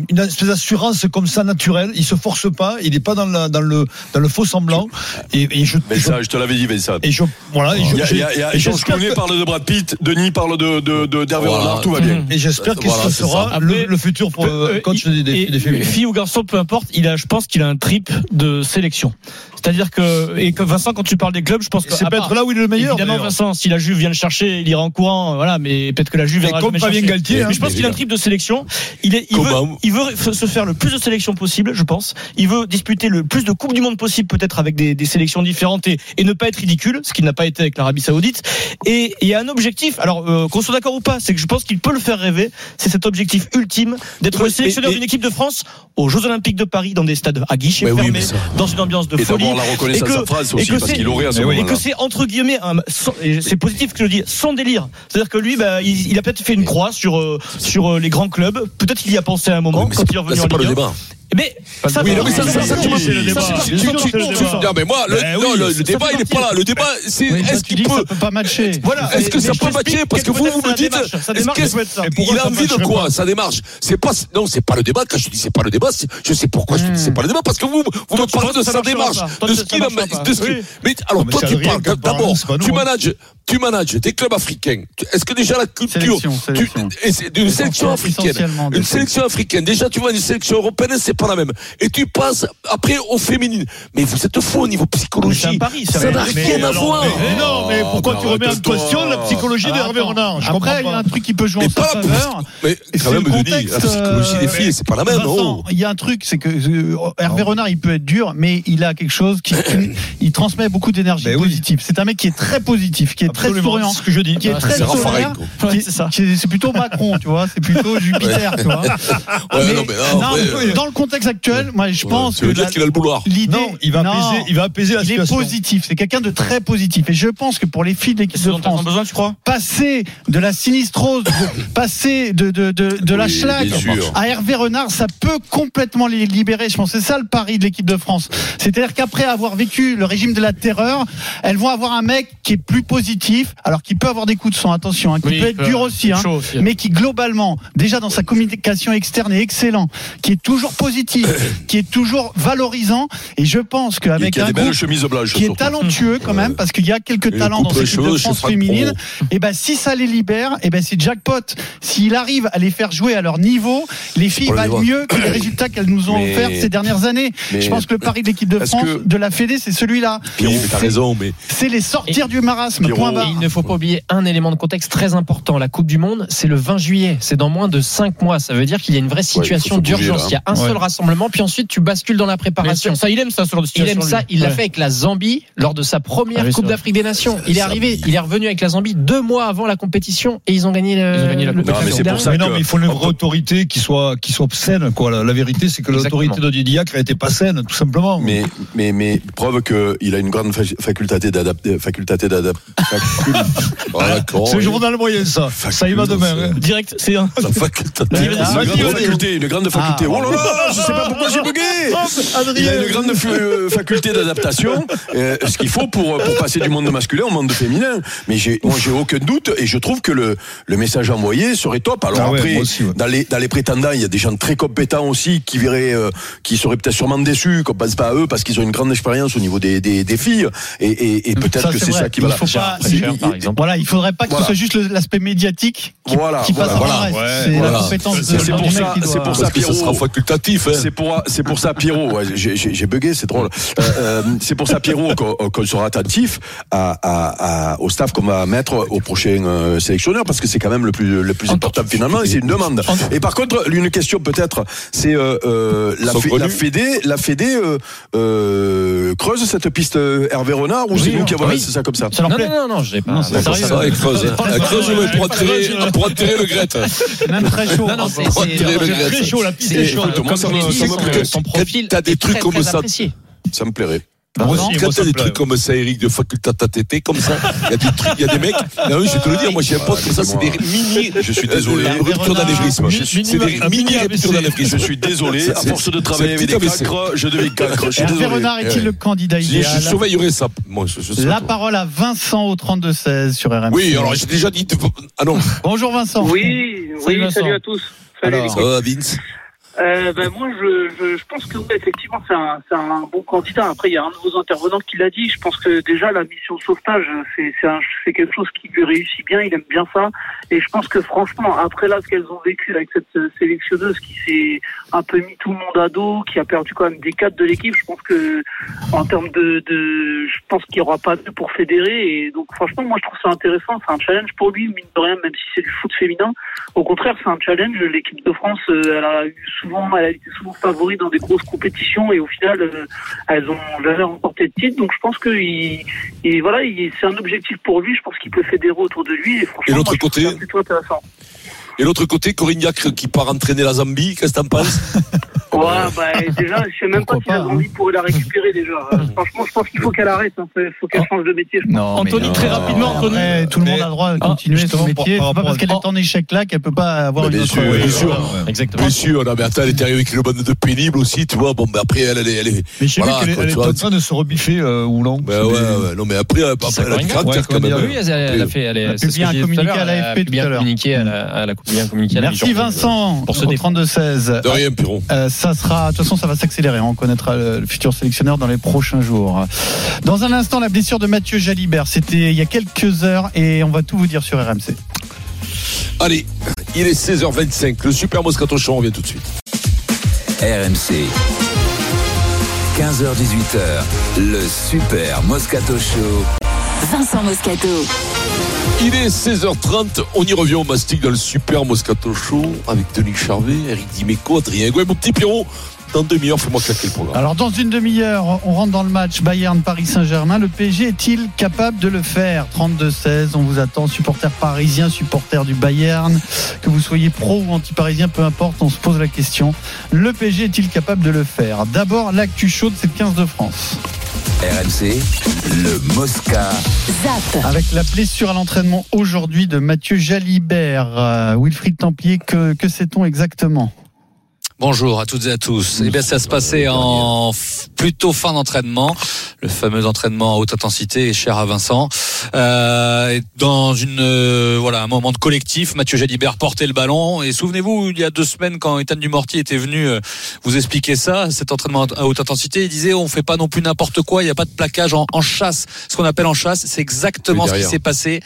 [0.09, 1.91] une espèce d'assurance comme ça naturelle.
[1.95, 2.75] Il se force pas.
[2.83, 4.87] Il n'est pas dans, la, dans le, dans le faux semblant.
[5.33, 6.97] Et, et je, Vincent, je te l'avais dit, Vincent.
[7.01, 7.75] et je, voilà.
[7.77, 10.57] Et je- Il y a, y a, Georges Clooney parle de Brad Pitt, Denis parle
[10.57, 11.63] de, de, de, d'Hervé Voilà.
[11.63, 12.23] Renard, tout va bien.
[12.29, 13.55] Et j'espère qu'il Voilà, c'est sera ça.
[13.59, 15.85] Le, Après, le futur pour, euh, Euh, coach il- des, des, féminines.
[15.85, 19.13] Fille ou garçon, peu importe, il a, je pense qu'il a un trip de sélection.
[19.55, 21.93] C'est-à-dire que, et que Vincent, quand tu parles des clubs, je pense que.
[21.93, 22.97] C'est peut-être là où il est le meilleur.
[22.97, 23.17] Évidemment.
[23.21, 26.17] Vincent, si la Juve vient le chercher, il ira en courant, voilà, mais peut-être que
[26.17, 27.01] la Juve viendra comme Fabien.
[27.01, 27.51] Galtier, Mais hein.
[27.51, 28.65] je pense qu'il a un trip de sélection.
[29.03, 29.51] Il est, il veut,
[29.83, 32.13] il veut se faire le plus de sélections possible, je pense.
[32.37, 35.41] Il veut disputer le plus de coupes du monde possible, peut-être avec des, des sélections
[35.41, 35.57] différentes.
[35.83, 38.43] différente et, et ne pas être ridicule, ce qui n'a pas été avec l'Arabie Saoudite.
[38.85, 39.97] Et il y a un objectif.
[39.99, 42.19] Alors euh, qu'on soit d'accord ou pas, c'est que je pense qu'il peut le faire
[42.19, 42.51] rêver.
[42.77, 45.63] C'est cet objectif ultime d'être Ouais, sélectionneur d'une équipe de France
[45.95, 48.79] aux Jeux Olympiques de Paris dans des stades à guichets oui, fermés, ça- dans une
[48.79, 49.45] ambiance de Et folie.
[49.55, 51.63] la reconnaissance Et que- phrase et que parce c'est- qu'il aurait à ce et moment-là.
[51.63, 52.59] que c'est entre guillemets,
[53.41, 54.87] c'est positif que je le dis, son délire.
[55.09, 57.99] C'est-à-dire que lui, bah, il, il a peut-être fait une croix sur euh, sur euh,
[57.99, 58.59] les grands clubs.
[58.77, 60.79] Peut-être qu'il y a pensé à un moment Oui, quand il est revenu en Ligue
[60.79, 60.93] 1.
[61.35, 61.57] Mais
[61.89, 63.41] ça, Oui, mais ça, ça, ça, tu c'est le débat.
[63.41, 64.59] ça.
[64.63, 66.49] Non, mais moi, le, Ben non, oui, le, le ça débat, il est pas là.
[66.53, 67.89] Le débat, c'est Oui, est-ce qu'il peut.
[67.97, 68.71] ça peut pas matcher.
[68.81, 69.13] Voilà.
[69.13, 71.33] Est-ce que ça peut matcher Parce que vous, vous me dites, ça ça.
[71.35, 73.59] Il a ça envie de quoi Sa démarche?
[73.81, 75.03] C'est pas non, c'est pas le débat.
[75.07, 75.89] Quand je dis c'est pas le débat,
[76.25, 78.25] je sais pourquoi je te dis c'est pas le débat parce que vous vous me
[78.31, 79.89] parlez de ça sa démarche, de ça ce qu'il a.
[79.89, 80.29] marchera pas.
[80.29, 80.63] de ce qu'il- Oui.
[80.83, 83.13] Mais alors toi tu parles d'abord, tu manages,
[83.47, 84.83] tu manages des clubs africains.
[85.13, 86.89] Est-ce que déjà la culture, Sélection,
[87.33, 88.35] d'une sélection africaine,
[88.73, 89.63] une sélection africaine.
[89.63, 91.51] Déjà tu vois une sélection européenne, c'est pas la même.
[91.79, 93.65] Et tu passes après aux féminines.
[93.95, 95.57] Mais vous êtes faux au niveau psychologie.
[95.89, 97.05] Ça n'a rien à voir.
[97.05, 100.09] Mais non, mais pourquoi Ah, tu remets en question la psychologie Alors, d'Hervé attends.
[100.09, 100.41] Renard?
[100.41, 102.01] Je Après, il y a un truc qui peut jouer en Mais sa pas la
[102.01, 102.43] faveur.
[102.63, 105.21] Mais quand c'est même, Denis, contexte, la psychologie des filles, c'est pas la même.
[105.25, 105.63] Oh.
[105.71, 108.61] il y a un truc, c'est que euh, Hervé Renard, il peut être dur, mais
[108.65, 109.55] il a quelque chose qui,
[110.19, 111.79] il transmet beaucoup d'énergie Ben positive.
[111.81, 114.21] C'est un mec qui est très positif, qui est très souriant, c'est ce que je
[114.21, 114.35] dis.
[114.37, 114.77] qui est très
[116.11, 118.81] c'est plutôt Macron, tu vois, c'est plutôt Jupiter, tu vois.
[120.75, 122.91] Dans le contexte actuel, moi, je pense que qu'il a le
[123.25, 125.35] l'idée, Non, il va apaiser, il va apaiser la il est situation.
[125.37, 125.83] positif.
[125.87, 127.09] C'est quelqu'un de très positif.
[127.09, 129.35] Et je pense que pour les filles de l'équipe de France, besoin, tu crois?
[129.45, 131.23] passer de la sinistrose,
[131.73, 134.11] passer de, de, de, de la sûr.
[134.15, 136.69] à Hervé Renard, ça peut complètement les libérer.
[136.69, 138.29] Je pense que c'est ça le pari de l'équipe de France.
[138.57, 141.05] C'est-à-dire qu'après avoir vécu le régime de la terreur,
[141.43, 143.26] elles vont avoir un mec qui est plus positif,
[143.63, 145.81] alors qui peut avoir des coups de sang, attention, hein, qui Oui, peut être dur
[145.81, 146.57] aussi, hein, aussi.
[146.59, 149.87] mais qui globalement, déjà dans sa communication externe est excellent,
[150.21, 151.27] qui est toujours positif,
[151.67, 153.07] qui est toujours valorisant.
[153.37, 154.55] Et je pense qu'avec un groupe
[155.09, 155.33] blanches.
[155.33, 158.01] qui est talentueux quand même parce qu'il y a quelques Et talents dans cette équipe
[158.01, 158.93] de France féminine
[159.31, 161.41] et ben si ça les libère et ben c'est jackpot
[161.81, 165.29] s'il arrive à les faire jouer à leur niveau les filles valent mieux que les
[165.29, 168.21] résultats qu'elles nous ont Mais- offerts ces dernières années mais- je pense que le pari
[168.21, 171.15] de l'équipe de France que- de la Fédé c'est celui-là Pierrot, mais t'as C'est- raison,
[171.19, 174.51] mais c'est les sortir du marasme Pierrot, point Il ne faut pas oublier un élément
[174.51, 175.57] de contexte très important.
[175.57, 177.17] La Coupe du Monde, c'est le 20 juillet.
[177.19, 178.39] C'est dans moins de 5 mois.
[178.39, 180.25] Ça veut dire qu'il y a une vraie situation d'urgence.
[180.29, 182.95] Il y a un seul rassemblement, puis ensuite tu bascules dans la préparation.
[182.95, 183.43] Ça, il aime ça,
[183.75, 184.25] Il aime ça, lui.
[184.29, 184.53] il l'a Ouais.
[184.53, 187.37] fait avec la Zambie lors de sa première Ah oui, Coupe d'Afrique des Nations.
[187.47, 190.53] Il est arrivé, il est revenu avec la Zambie deux mois avant la compétition et
[190.53, 192.43] ils ont gagné, le, Ils ont gagné la Non, mais c'est pour ça Mais que-
[192.43, 195.11] non, mais il faut une vraie autorité qui soit, qui soit saine, quoi.
[195.11, 198.19] La, la vérité, c'est que l'autorité de Didier Diacre n'était pas saine, tout simplement.
[198.19, 198.43] Mais,
[198.75, 202.59] mais, mais, preuve qu'il a une grande fa- faculté d'adapter, faculté d'adapter.
[203.99, 205.49] Ah, c'est le journal moyen, ça.
[205.71, 206.35] Ça y va demain.
[206.39, 206.51] hein.
[206.57, 207.29] Direct, c'est un.
[207.41, 208.03] La faculté.
[208.11, 210.05] Ah, Une grande faculté, une grande faculté.
[210.07, 210.11] Ah.
[210.11, 211.61] Oh là là, je sais pas pourquoi j'ai bugué.
[212.57, 214.85] Il a une grande euh, faculté d'adaptation,
[215.15, 217.99] euh, ce qu'il faut pour, pour passer du monde masculin au monde féminin.
[218.27, 221.79] Mais j'ai, moi, j'ai aucun doute et je trouve que le, le message envoyé serait
[221.79, 222.03] top.
[222.05, 222.93] Alors Ah ouais, après, moi aussi, ouais.
[222.95, 225.93] dans les, dans les prétendants, il y a des gens très compétents aussi qui verraient,
[225.93, 226.09] euh,
[226.43, 228.91] qui seraient peut-être sûrement déçus, qu'on pense pas à eux parce qu'ils ont une grande
[228.91, 230.47] expérience au niveau des, des, des filles.
[230.79, 232.29] Et, et, et peut-être que c'est ça qui va
[232.86, 233.55] Il Très cher, par exemple.
[233.57, 234.45] voilà il faudrait pas que Voilà.
[234.45, 237.71] ce soit juste l'aspect médiatique qui, Voilà, qui passe voilà, Ouais, c'est voilà.
[237.71, 239.73] la compétence C'est- de- c'est du pour ça- c'est pour ça Pierrot.
[239.73, 240.67] sera facultatif.
[240.67, 240.71] hein.
[240.81, 242.11] C'est pour, c'est pour ça, Pierrot.
[242.11, 243.49] ouais, j'ai- bugué, c'est drôle.
[243.79, 245.13] Euh, euh, c'est pour ça, Pierrot,
[245.53, 246.39] qu'on sera attentif
[246.71, 250.59] à, à, à- au staff qu'on va mettre au prochain euh, sélectionneur, parce que c'est
[250.59, 252.81] quand même le plus, le plus important finalement, et c'est une demande.
[253.11, 257.77] Et par contre, une question peut-être, c'est euh, euh, la, la Fédé, la Fédé euh,
[258.15, 261.53] euh, creuse cette piste euh, Hervé Renard, ou c'est nous qui avons oui.
[261.55, 262.09] laissé ça comme ça?
[262.21, 263.23] Non, non, non, non, j'ai pas.
[263.23, 263.65] C'est sérieux.
[263.67, 264.33] Ça, elle creuse.
[264.61, 264.89] Creuse
[265.25, 266.77] attirer, pour attirer le Grette.
[267.29, 268.23] même très chaud Non, non, c'est-.
[268.29, 270.13] Très chaud, la piste est chaude.
[270.13, 272.81] comme ça je son- profil T'as des trucs comme ça.
[273.51, 274.01] Ça me plairait.
[274.37, 275.21] Moi aussi, Quand ça t'as me des plaît.
[275.23, 278.25] trucs comme ça, Eric, de faculté TTT, comme ça, il y a des trucs, il
[278.25, 278.55] y a des mecs.
[278.89, 280.51] Non, oui, je vais te le dire, moi j'ai un pote comme ça, c'est des
[280.51, 281.11] mini.
[281.21, 281.85] Je suis désolé.
[281.85, 282.89] euh, ruptures d'anévrisme.
[282.91, 284.77] C'est des mini- ruptures d'anévrisme.
[284.77, 285.49] Je suis désolé.
[285.51, 287.85] À force de travailler avec des cancres, je deviens cancre.
[287.85, 288.35] Je suis Hervé désolé.
[288.35, 290.47] Renard est-il le candidat Je, je idéal surveillerai ça.
[291.19, 293.69] La parole à Vincent au 32-16 sur RMC.
[293.73, 294.67] Oui, alors j'ai déjà dit.
[295.17, 296.23] Ah non, Bonjour Vincent.
[296.27, 297.81] Oui, Salut, oui, salut à tous.
[298.21, 298.59] Salut Alors, l'équipe.
[298.59, 299.17] ça va, Vince?
[299.79, 303.21] Euh, ben moi, je, je, je pense que ouais, effectivement, c'est un, c'est un bon
[303.21, 303.69] candidat.
[303.69, 305.29] Après, il y a un de vos intervenants qui l'a dit.
[305.29, 308.69] Je pense que déjà la mission de sauvetage, c'est c'est un- c'est quelque chose qui
[308.69, 309.41] lui réussit bien.
[309.41, 310.09] Il aime bien ça.
[310.49, 313.99] Et je pense que franchement, après là, ce qu'elles ont vécu avec cette euh, sélectionneuse
[313.99, 314.61] qui s'est
[314.93, 317.35] un peu mis tout le monde à dos, qui a perdu quand même des cadres
[317.35, 318.41] de l'équipe, je pense que
[318.93, 322.23] en termes de, de je pense qu'il n'y aura pas mieux pour fédérer.
[322.25, 323.79] Et donc, franchement, moi, je trouve ça intéressant.
[323.85, 326.33] C'est un challenge pour lui, mine de rien, même si c'est du foot féminin.
[326.73, 327.77] Au contraire, c'est un challenge.
[327.77, 329.35] L'équipe de France, euh, elle a eu
[329.67, 332.85] souvent elle a été souvent favorite dans des grosses compétitions et au final, euh,
[333.27, 334.77] elles ont jamais remporté de titre.
[334.77, 335.83] Donc je pense que il,
[336.23, 337.95] il- voilà, il- c'est un objectif pour lui.
[337.95, 340.59] Je pense qu'il peut fédérer autour de lui et franchement, Et l'autre côté ça plutôt
[340.59, 341.01] intéressant.
[341.79, 344.79] Et l'autre côté, Corignac qui part entraîner la Zambie, qu'est-ce que t'en penses?
[345.53, 345.63] Ouais,
[345.95, 348.73] bah, déjà, je sais même pas si la Zambie pourrait la récupérer déjà.
[348.93, 350.33] Euh, Franchement, je pense qu'il faut qu'elle arrête.
[350.37, 350.45] hein.
[350.57, 351.59] Il faut qu'elle change de métier.
[351.61, 351.75] je pense.
[351.75, 352.33] Non, Anthony, non.
[352.33, 353.47] très rapidement, Anthony.
[353.49, 355.17] Tout le monde a le droit de Ah, continuer son par- métier.
[355.17, 357.53] par pas parce qu'elle est en échec là qu'elle peut pas avoir une bien autre.
[357.53, 358.29] sûr, bien euh, sûr.
[358.47, 358.81] Exactement.
[358.83, 361.37] Bien sûr, non, mais attends, elle est arrivée avec une bande de pénibles aussi, tu
[361.37, 361.53] vois.
[361.53, 362.35] Bon, mais après, elle, elle est.
[362.35, 364.85] Elle est Mais j'ai Voilà, vu qu'elle elle est en train de se rebiffer, euh,
[364.85, 365.21] Oulon.
[365.25, 365.95] Ouais, ouais, ouais.
[365.95, 367.73] Non, mais après, elle, elle a du caractère quand même.
[367.73, 370.25] Oui, elle, elle a fait, elle, Elle a publié un je communiqué à elle l'AFP
[370.25, 370.59] tout à l'heure.
[370.59, 371.45] communiqué à la, à
[371.89, 372.53] communiqué Merci.
[372.53, 373.81] Vincent Pour défendre.
[373.81, 374.41] 32-16.
[374.41, 375.01] De rien, Piron.
[375.11, 376.79] Euh, ça sera, de toute façon, ça va s'accélérer.
[376.79, 379.45] On connaîtra le, le futur sélectionneur dans les prochains jours.
[380.03, 381.87] Dans un instant, la blessure de Mathieu Jalibert.
[381.87, 384.75] C'était il y a quelques heures et on va tout vous dire sur RMC.
[385.99, 386.25] Allez,
[386.75, 387.77] il est 16h25.
[387.83, 389.25] Le Super Moscato Show, on revient tout de suite.
[390.41, 391.07] RMC.
[392.77, 396.46] 15h18h, le Super Moscato Show.
[396.85, 397.67] Vincent Moscato.
[398.81, 400.03] Il est 16h30.
[400.15, 404.37] On y revient au mastic dans le Super Moscato Show avec Denis Charvet, Eric Dimeco,
[404.37, 404.85] Adrien Gouet.
[404.85, 405.47] Mon petit Pierrot,
[405.93, 407.17] dans une demi-heure, fais-moi claquer le programme.
[407.17, 410.37] Alors, dans une demi-heure, on rentre dans le match Bayern-Paris Saint-Germain.
[410.37, 412.45] Le PSG est-il capable de le faire?
[412.55, 413.29] 32-16.
[413.33, 416.19] On vous attend, supporters parisiens, supporters du Bayern.
[416.61, 419.53] Que vous soyez pro ou anti-parisien, peu importe, on se pose la question.
[419.91, 421.65] Le PSG est-il capable de le faire?
[421.65, 423.77] D'abord, l'actu chaude, c'est le 15 de France.
[424.41, 425.01] RMC,
[425.63, 426.51] le Mosca.
[427.01, 427.43] Zap.
[427.43, 430.95] Avec la blessure à l'entraînement aujourd'hui de Mathieu Jalibert.
[430.95, 433.71] Euh, Wilfried Templier, que, que sait-on exactement?
[434.59, 435.83] Bonjour à toutes et à tous.
[435.85, 438.95] Eh bien, ça se passait en f- plutôt fin d'entraînement,
[439.43, 441.89] le fameux entraînement à haute intensité, cher à Vincent.
[442.33, 447.21] Euh, dans une euh, voilà un moment de collectif, Mathieu Jalibert portait le ballon.
[447.21, 449.99] Et souvenez-vous, il y a deux semaines, quand Ethan Dumortier était venu euh,
[450.41, 453.61] vous expliquer ça, cet entraînement à haute intensité, il disait on fait pas non plus
[453.61, 455.67] n'importe quoi, il n'y a pas de plaquage en, en chasse.
[455.87, 458.21] Ce qu'on appelle en chasse, c'est exactement ce qui s'est passé.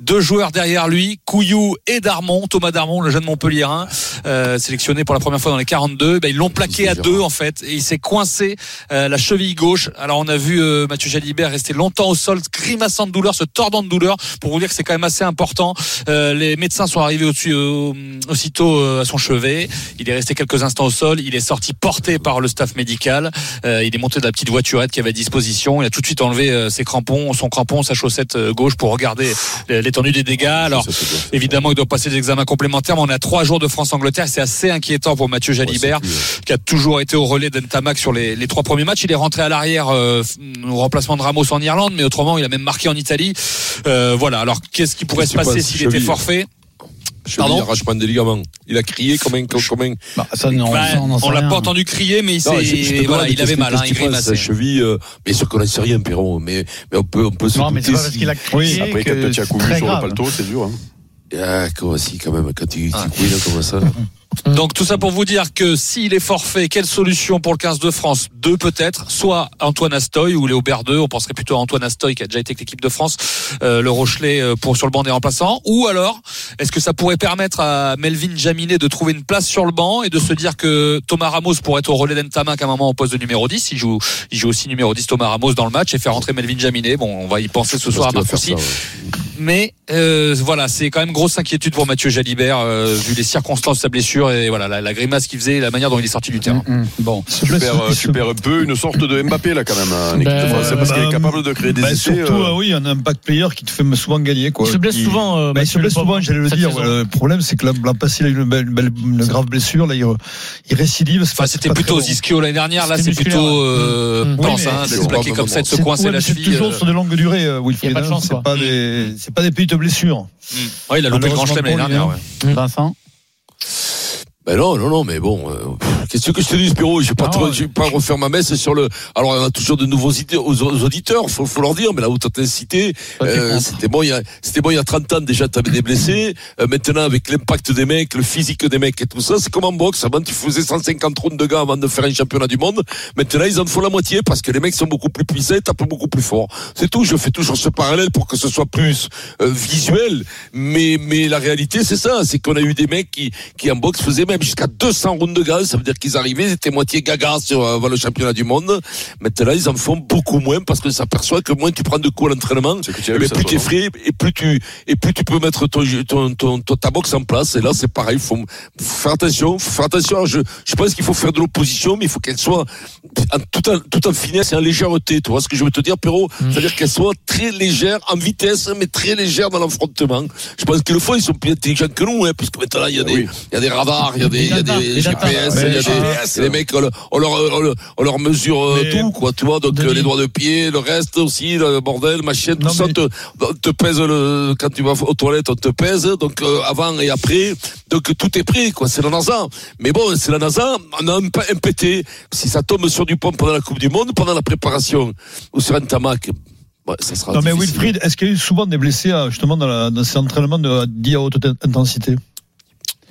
[0.00, 3.86] Deux joueurs derrière lui, Couillou et Darmon, Thomas Darmon, le jeune Montpellierin,
[4.24, 6.20] euh, sélectionné pour la première fois dans les 42.
[6.20, 8.56] Ben, ils l'ont plaqué à deux en fait et il s'est coincé
[8.92, 9.90] euh, la cheville gauche.
[9.98, 13.44] Alors on a vu euh, Mathieu Jalibert rester longtemps au sol, grimaçant de douleur, se
[13.44, 14.16] tordant de douleur.
[14.40, 15.74] Pour vous dire que c'est quand même assez important.
[16.08, 17.92] Euh, les médecins sont arrivés au-dessus euh,
[18.28, 19.68] aussitôt euh, à son chevet.
[19.98, 21.20] Il est resté quelques instants au sol.
[21.20, 23.30] Il est sorti porté par le staff médical.
[23.64, 25.82] Euh, il est monté de la petite voiturette qui avait à disposition.
[25.82, 28.92] Il a tout de suite enlevé euh, ses crampons, son crampon, sa chaussette gauche pour
[28.92, 29.32] regarder
[29.68, 30.46] l'étendue des dégâts.
[30.46, 30.86] Alors.
[31.32, 34.28] Évidemment, il doit passer des examens complémentaires, mais on a trois jours de France-Angleterre.
[34.28, 37.98] C'est assez inquiétant pour Mathieu Jalibert, Ouais, c'est qui a toujours été au relais d'Entamac
[37.98, 39.04] sur les, les trois premiers matchs.
[39.04, 40.22] Il est rentré à l'arrière euh,
[40.68, 43.32] au remplacement de Ramos en Irlande, mais autrement, il a même marqué en Italie.
[43.86, 44.40] Euh, voilà.
[44.40, 46.46] Alors, qu'est-ce qui pourrait se passer passe, s'il était forfait?
[47.36, 47.60] Pardon?
[47.60, 48.42] arrachement des ligaments.
[48.66, 49.44] Il a crié comme un.
[49.44, 49.92] Comme un...
[50.16, 52.76] bah, ça, non, Bah, ça, on l'a pas entendu crier, mais il, Non, s'est- je-
[52.82, 54.30] je te voilà, il avait mal, hein, il grimaçait.
[54.30, 56.38] Sa cheville, euh, mais sûr qu'on n'en sait rien, Pierrot.
[56.40, 58.30] Mais, mais on peut, on peut se Non, mais c'est douter pas parce si- qu'il
[58.30, 60.62] a crié Après, que quand tu as couru sur le paletot, c'est dur.
[60.64, 60.72] Hein.
[61.40, 63.04] Ah, comment si, quand même, quand tu, Ah.
[63.04, 63.80] tu couilles comme ça.
[64.46, 67.78] Donc tout ça pour vous dire que s'il est forfait, quelle solution pour le 15
[67.78, 68.28] de France?
[68.34, 72.22] Deux peut-être, soit Antoine Astoy ou Léo Berdeux, on penserait plutôt à Antoine Astoy qui
[72.22, 73.16] a déjà été avec l'équipe de France,
[73.62, 76.20] euh, le Rochelet euh, pour sur le banc des remplaçants, ou alors
[76.58, 80.02] est-ce que ça pourrait permettre à Melvin Jaminet de trouver une place sur le banc
[80.02, 82.88] et de se dire que Thomas Ramos pourrait être au relais d'Entamac à un moment
[82.88, 83.98] au poste de numéro 10, il joue,
[84.30, 86.96] il joue aussi numéro 10 Thomas Ramos dans le match et faire rentrer Melvin Jaminet,
[86.96, 88.54] bon on va y penser ce soir à ouais.
[89.38, 93.78] mais euh, voilà, c'est quand même grosse inquiétude pour Mathieu Jalibert euh, vu les circonstances
[93.78, 96.04] de sa blessure et voilà la, la grimace qu'il faisait, et la manière dont il
[96.04, 96.62] est sorti du terrain.
[96.68, 96.86] Hum, hum.
[96.98, 100.22] Bon, Tu perds, euh, un peu une sorte de Mbappé là quand même.
[100.64, 102.14] C'est parce bah, qu'il est capable de créer des Bah, essais.
[102.14, 104.50] surtout, euh, ah oui, un impact player qui te fait souvent gagner.
[104.50, 104.66] Quoi.
[104.68, 105.38] Il se blesse Qui- souvent.
[105.38, 106.70] euh, Bah, il se blesse souvent, j'allais le dire.
[106.70, 106.82] saison.
[106.82, 109.24] Le problème, c'est que l'an l'an passé, il a eu une, belle, une, belle- une
[109.24, 109.86] grave blessure.
[109.86, 110.04] Là, il,
[110.70, 111.22] il récidive.
[111.22, 112.00] Enfin, c'était plutôt.
[112.00, 112.86] Zischio l'année dernière.
[112.86, 113.64] Là, c'est plutôt
[114.20, 114.36] Mm.
[114.36, 116.44] pense hein, plaqué probablement comme ça, de se C'est- coincer la cheville.
[116.44, 116.72] toujours euh.
[116.76, 117.90] sur de longue durée, euh, Wilfried.
[117.90, 120.26] Il y a pas de hein, chance, C'est pas des, c'est pas des petites blessures.
[120.96, 122.02] Il a loupé le grand l'année dernière.
[122.04, 122.16] hein.
[122.44, 122.94] Vincent?
[124.50, 125.54] Ben non, non, non, mais bon, euh,
[126.08, 128.28] qu'est-ce que je te dis, Spiro Je vais pas, te- je vais pas refaire ma
[128.28, 128.88] messe sur le.
[129.14, 132.00] Alors, on a toujours de nouveaux idées aux, aux auditeurs, faut, faut leur dire, mais
[132.00, 135.12] la haute intensité, euh, c'était bon, il y a, c'était bon il y a 30
[135.12, 136.34] ans déjà, t'avais des blessés.
[136.60, 139.62] Euh, maintenant, avec l'impact des mecs, le physique des mecs et tout ça, c'est comme
[139.62, 140.04] en boxe.
[140.04, 142.82] Avant, tu faisais 150 rounds de gars avant de faire un championnat du monde.
[143.16, 145.60] Maintenant, ils en font la moitié parce que les mecs sont beaucoup plus puissants et
[145.60, 146.48] tapent beaucoup plus fort.
[146.74, 147.04] C'est tout.
[147.04, 149.08] Je fais toujours ce parallèle pour que ce soit plus
[149.42, 150.24] euh, visuel.
[150.52, 152.22] Mais, mais la réalité, c'est ça.
[152.24, 155.16] C'est qu'on a eu des mecs qui, qui en boxe faisaient même même jusqu'à 200
[155.18, 155.68] rounds de gaz.
[155.70, 158.80] Ça veut dire qu'ils arrivaient, ils étaient moitié gaga sur euh, le championnat du monde.
[159.20, 162.08] Maintenant, ils en font beaucoup moins parce que ça s'aperçoit que moins tu prends de
[162.08, 165.12] coups à l'entraînement, que eh ben, plus tu es frais et plus tu et plus
[165.12, 167.56] tu peux mettre ton, ton, ton, ton- ta boxe en place.
[167.56, 168.16] Et là, c'est pareil.
[168.16, 168.38] Il faut
[168.80, 169.58] faire attention.
[169.58, 170.16] Faut faire attention.
[170.16, 172.64] Alors, Je, je pense qu'il faut faire de l'opposition, mais il faut qu'elle soit
[173.32, 175.20] en, tout, en, tout en finesse et en légèreté.
[175.20, 176.28] Tu vois ce que je veux te dire, Perrault?
[176.50, 180.24] C'est-à-dire qu'elle soit très légère en vitesse, mais très légère dans l'affrontement.
[180.58, 182.96] Je pense que le fond, ils sont plus intelligents que nous, hein, puisque maintenant, il
[182.96, 183.26] y a des, Oui.
[183.52, 185.00] il y a des radars, il y a des, il y a des.
[185.00, 186.80] GPS, il y a des, les mecs, on
[187.18, 187.30] leur,
[187.96, 189.60] on leur, mesure euh, tout, quoi, tu vois.
[189.60, 193.08] Donc, euh, les doigts de pied, le reste aussi, le bordel, machin, tout ça, te,
[193.62, 197.10] te pèse le, quand tu vas aux toilettes, on te pèse, donc, euh, avant et
[197.10, 197.54] après.
[197.88, 198.88] Donc, tout est prêt, quoi.
[198.88, 199.46] C'est la NASA.
[199.78, 200.76] Mais bon, c'est la NASA.
[201.00, 202.04] On a un, un PT.
[202.32, 205.12] Si ça tombe sur du pont pendant la Coupe du Monde, pendant la préparation,
[205.52, 206.30] ou sur un tamac,
[206.86, 207.52] ouais, ça sera Non mais.
[207.52, 210.58] Wilfried, est-ce qu'il y a eu souvent des blessés justement dans, la, dans ces entraînements
[210.58, 212.16] de, dits à haute intensité?